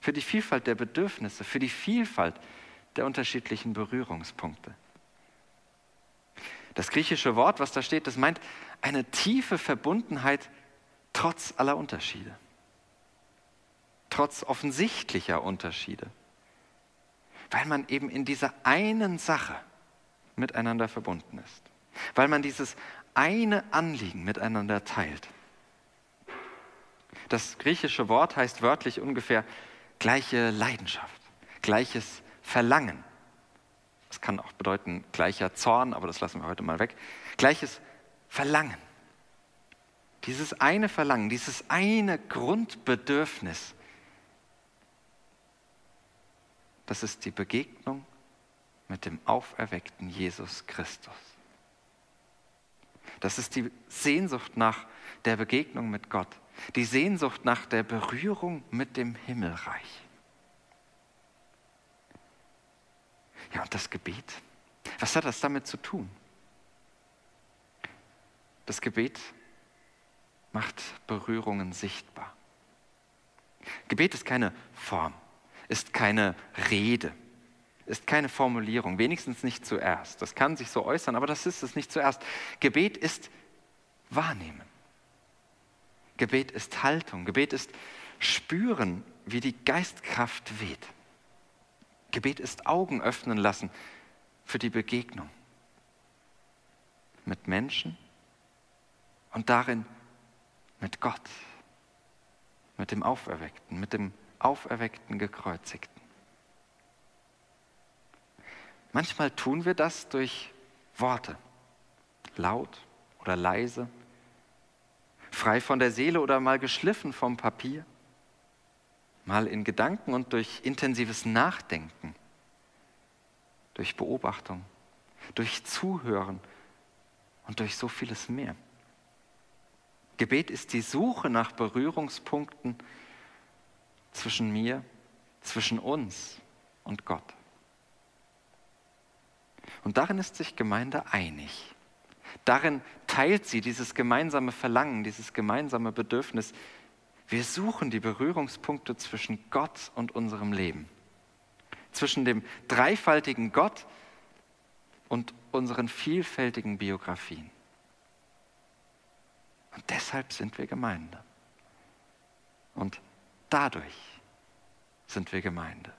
für 0.00 0.14
die 0.14 0.22
Vielfalt 0.22 0.66
der 0.66 0.74
Bedürfnisse, 0.74 1.44
für 1.44 1.58
die 1.58 1.68
Vielfalt 1.68 2.34
der 2.96 3.04
unterschiedlichen 3.04 3.74
Berührungspunkte. 3.74 4.74
Das 6.78 6.90
griechische 6.90 7.34
Wort, 7.34 7.58
was 7.58 7.72
da 7.72 7.82
steht, 7.82 8.06
das 8.06 8.16
meint 8.16 8.40
eine 8.82 9.04
tiefe 9.04 9.58
Verbundenheit 9.58 10.48
trotz 11.12 11.54
aller 11.56 11.76
Unterschiede, 11.76 12.32
trotz 14.10 14.44
offensichtlicher 14.44 15.42
Unterschiede, 15.42 16.06
weil 17.50 17.66
man 17.66 17.84
eben 17.88 18.08
in 18.08 18.24
dieser 18.24 18.54
einen 18.62 19.18
Sache 19.18 19.56
miteinander 20.36 20.86
verbunden 20.86 21.38
ist, 21.44 21.62
weil 22.14 22.28
man 22.28 22.42
dieses 22.42 22.76
eine 23.12 23.64
Anliegen 23.72 24.22
miteinander 24.22 24.84
teilt. 24.84 25.26
Das 27.28 27.58
griechische 27.58 28.08
Wort 28.08 28.36
heißt 28.36 28.62
wörtlich 28.62 29.00
ungefähr 29.00 29.44
gleiche 29.98 30.50
Leidenschaft, 30.50 31.20
gleiches 31.60 32.22
Verlangen, 32.40 33.02
das 34.08 34.20
kann 34.20 34.40
auch 34.40 34.52
bedeuten 34.52 35.04
gleicher 35.12 35.54
Zorn, 35.54 35.92
aber 35.92 36.06
das 36.06 36.20
lassen 36.20 36.40
wir 36.40 36.48
heute 36.48 36.62
mal 36.62 36.78
weg. 36.78 36.96
Gleiches 37.36 37.80
Verlangen. 38.28 38.76
Dieses 40.24 40.60
eine 40.60 40.88
Verlangen, 40.88 41.28
dieses 41.28 41.68
eine 41.68 42.18
Grundbedürfnis, 42.18 43.74
das 46.86 47.02
ist 47.02 47.24
die 47.24 47.30
Begegnung 47.30 48.04
mit 48.88 49.04
dem 49.04 49.20
auferweckten 49.26 50.08
Jesus 50.08 50.66
Christus. 50.66 51.14
Das 53.20 53.38
ist 53.38 53.56
die 53.56 53.70
Sehnsucht 53.88 54.56
nach 54.56 54.86
der 55.24 55.36
Begegnung 55.36 55.90
mit 55.90 56.08
Gott, 56.08 56.28
die 56.76 56.84
Sehnsucht 56.84 57.44
nach 57.44 57.66
der 57.66 57.82
Berührung 57.82 58.64
mit 58.70 58.96
dem 58.96 59.14
Himmelreich. 59.14 60.07
Ja, 63.54 63.62
und 63.62 63.72
das 63.74 63.90
Gebet, 63.90 64.24
was 64.98 65.16
hat 65.16 65.24
das 65.24 65.40
damit 65.40 65.66
zu 65.66 65.76
tun? 65.76 66.08
Das 68.66 68.80
Gebet 68.80 69.18
macht 70.52 70.82
Berührungen 71.06 71.72
sichtbar. 71.72 72.34
Gebet 73.88 74.14
ist 74.14 74.24
keine 74.24 74.52
Form, 74.74 75.14
ist 75.68 75.92
keine 75.92 76.34
Rede, 76.70 77.12
ist 77.86 78.06
keine 78.06 78.28
Formulierung, 78.28 78.98
wenigstens 78.98 79.42
nicht 79.42 79.64
zuerst. 79.64 80.20
Das 80.20 80.34
kann 80.34 80.56
sich 80.56 80.70
so 80.70 80.84
äußern, 80.84 81.16
aber 81.16 81.26
das 81.26 81.46
ist 81.46 81.62
es 81.62 81.76
nicht 81.76 81.90
zuerst. 81.90 82.22
Gebet 82.60 82.96
ist 82.96 83.30
Wahrnehmen. 84.10 84.62
Gebet 86.18 86.50
ist 86.50 86.82
Haltung. 86.82 87.24
Gebet 87.24 87.52
ist 87.52 87.70
Spüren, 88.18 89.04
wie 89.24 89.40
die 89.40 89.54
Geistkraft 89.64 90.60
weht. 90.60 90.86
Gebet 92.10 92.40
ist 92.40 92.66
Augen 92.66 93.02
öffnen 93.02 93.38
lassen 93.38 93.70
für 94.44 94.58
die 94.58 94.70
Begegnung 94.70 95.28
mit 97.24 97.46
Menschen 97.46 97.96
und 99.32 99.50
darin 99.50 99.84
mit 100.80 101.00
Gott, 101.00 101.20
mit 102.76 102.90
dem 102.90 103.02
Auferweckten, 103.02 103.78
mit 103.78 103.92
dem 103.92 104.12
auferweckten 104.38 105.18
Gekreuzigten. 105.18 106.00
Manchmal 108.92 109.30
tun 109.30 109.64
wir 109.64 109.74
das 109.74 110.08
durch 110.08 110.50
Worte, 110.96 111.36
laut 112.36 112.80
oder 113.20 113.36
leise, 113.36 113.88
frei 115.30 115.60
von 115.60 115.78
der 115.78 115.90
Seele 115.90 116.20
oder 116.20 116.40
mal 116.40 116.58
geschliffen 116.58 117.12
vom 117.12 117.36
Papier, 117.36 117.84
mal 119.28 119.46
in 119.46 119.62
Gedanken 119.62 120.14
und 120.14 120.32
durch 120.32 120.62
intensives 120.64 121.26
Nachdenken, 121.26 122.14
durch 123.74 123.94
Beobachtung, 123.94 124.64
durch 125.34 125.64
Zuhören 125.64 126.40
und 127.46 127.60
durch 127.60 127.76
so 127.76 127.88
vieles 127.88 128.30
mehr. 128.30 128.56
Gebet 130.16 130.50
ist 130.50 130.72
die 130.72 130.80
Suche 130.80 131.28
nach 131.28 131.52
Berührungspunkten 131.52 132.76
zwischen 134.12 134.50
mir, 134.50 134.82
zwischen 135.42 135.78
uns 135.78 136.38
und 136.82 137.04
Gott. 137.04 137.34
Und 139.84 139.98
darin 139.98 140.16
ist 140.16 140.36
sich 140.36 140.56
Gemeinde 140.56 141.04
einig. 141.12 141.74
Darin 142.46 142.80
teilt 143.06 143.44
sie 143.44 143.60
dieses 143.60 143.94
gemeinsame 143.94 144.52
Verlangen, 144.52 145.04
dieses 145.04 145.34
gemeinsame 145.34 145.92
Bedürfnis. 145.92 146.54
Wir 147.28 147.44
suchen 147.44 147.90
die 147.90 148.00
Berührungspunkte 148.00 148.96
zwischen 148.96 149.38
Gott 149.50 149.92
und 149.94 150.14
unserem 150.14 150.52
Leben. 150.52 150.88
Zwischen 151.92 152.24
dem 152.24 152.42
dreifaltigen 152.68 153.52
Gott 153.52 153.86
und 155.08 155.34
unseren 155.52 155.88
vielfältigen 155.88 156.78
Biografien. 156.78 157.50
Und 159.74 159.84
deshalb 159.90 160.32
sind 160.32 160.56
wir 160.56 160.66
Gemeinde. 160.66 161.22
Und 162.74 163.00
dadurch 163.50 163.96
sind 165.06 165.32
wir 165.32 165.42
Gemeinde. 165.42 165.92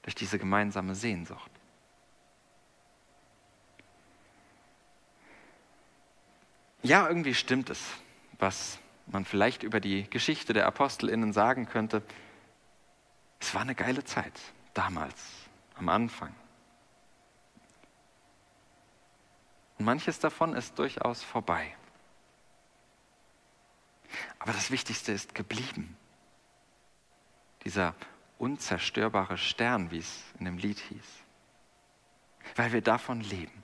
Durch 0.00 0.14
diese 0.14 0.38
gemeinsame 0.38 0.94
Sehnsucht. 0.94 1.50
Ja, 6.82 7.06
irgendwie 7.06 7.34
stimmt 7.34 7.70
es, 7.70 7.80
was 8.38 8.78
man 9.06 9.24
vielleicht 9.24 9.62
über 9.62 9.80
die 9.80 10.08
Geschichte 10.08 10.52
der 10.52 10.66
Apostelinnen 10.66 11.32
sagen 11.32 11.66
könnte. 11.66 12.02
Es 13.40 13.54
war 13.54 13.62
eine 13.62 13.74
geile 13.74 14.04
Zeit, 14.04 14.38
damals, 14.74 15.14
am 15.74 15.88
Anfang. 15.88 16.34
Und 19.78 19.86
manches 19.86 20.20
davon 20.20 20.54
ist 20.54 20.78
durchaus 20.78 21.22
vorbei. 21.22 21.74
Aber 24.38 24.52
das 24.52 24.70
Wichtigste 24.70 25.12
ist 25.12 25.34
geblieben. 25.34 25.96
Dieser 27.64 27.94
unzerstörbare 28.38 29.38
Stern, 29.38 29.90
wie 29.90 29.98
es 29.98 30.24
in 30.38 30.44
dem 30.44 30.58
Lied 30.58 30.78
hieß. 30.78 31.06
Weil 32.56 32.72
wir 32.72 32.82
davon 32.82 33.20
leben. 33.20 33.62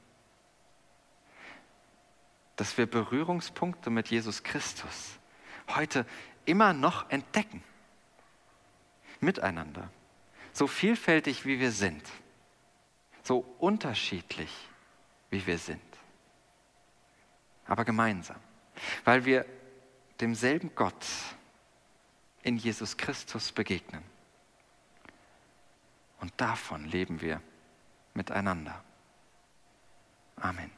Dass 2.57 2.79
wir 2.79 2.87
Berührungspunkte 2.87 3.91
mit 3.91 4.09
Jesus 4.09 4.43
Christus 4.43 5.18
heute 5.75 6.07
immer 6.45 6.73
noch 6.73 7.11
entdecken. 7.11 7.63
Miteinander. 9.21 9.91
So 10.53 10.67
vielfältig 10.67 11.45
wie 11.45 11.61
wir 11.61 11.73
sind. 11.73 12.03
So 13.23 13.39
unterschiedlich 13.59 14.51
wie 15.31 15.47
wir 15.47 15.59
sind. 15.59 15.83
Aber 17.67 17.85
gemeinsam. 17.85 18.39
Weil 19.05 19.25
wir 19.25 19.45
demselben 20.21 20.75
Gott 20.75 21.07
in 22.43 22.57
Jesus 22.57 22.97
Christus 22.97 23.53
begegnen. 23.53 24.03
Und 26.21 26.33
davon 26.41 26.87
leben 26.87 27.21
wir 27.21 27.41
miteinander. 28.15 28.83
Amen. 30.37 30.78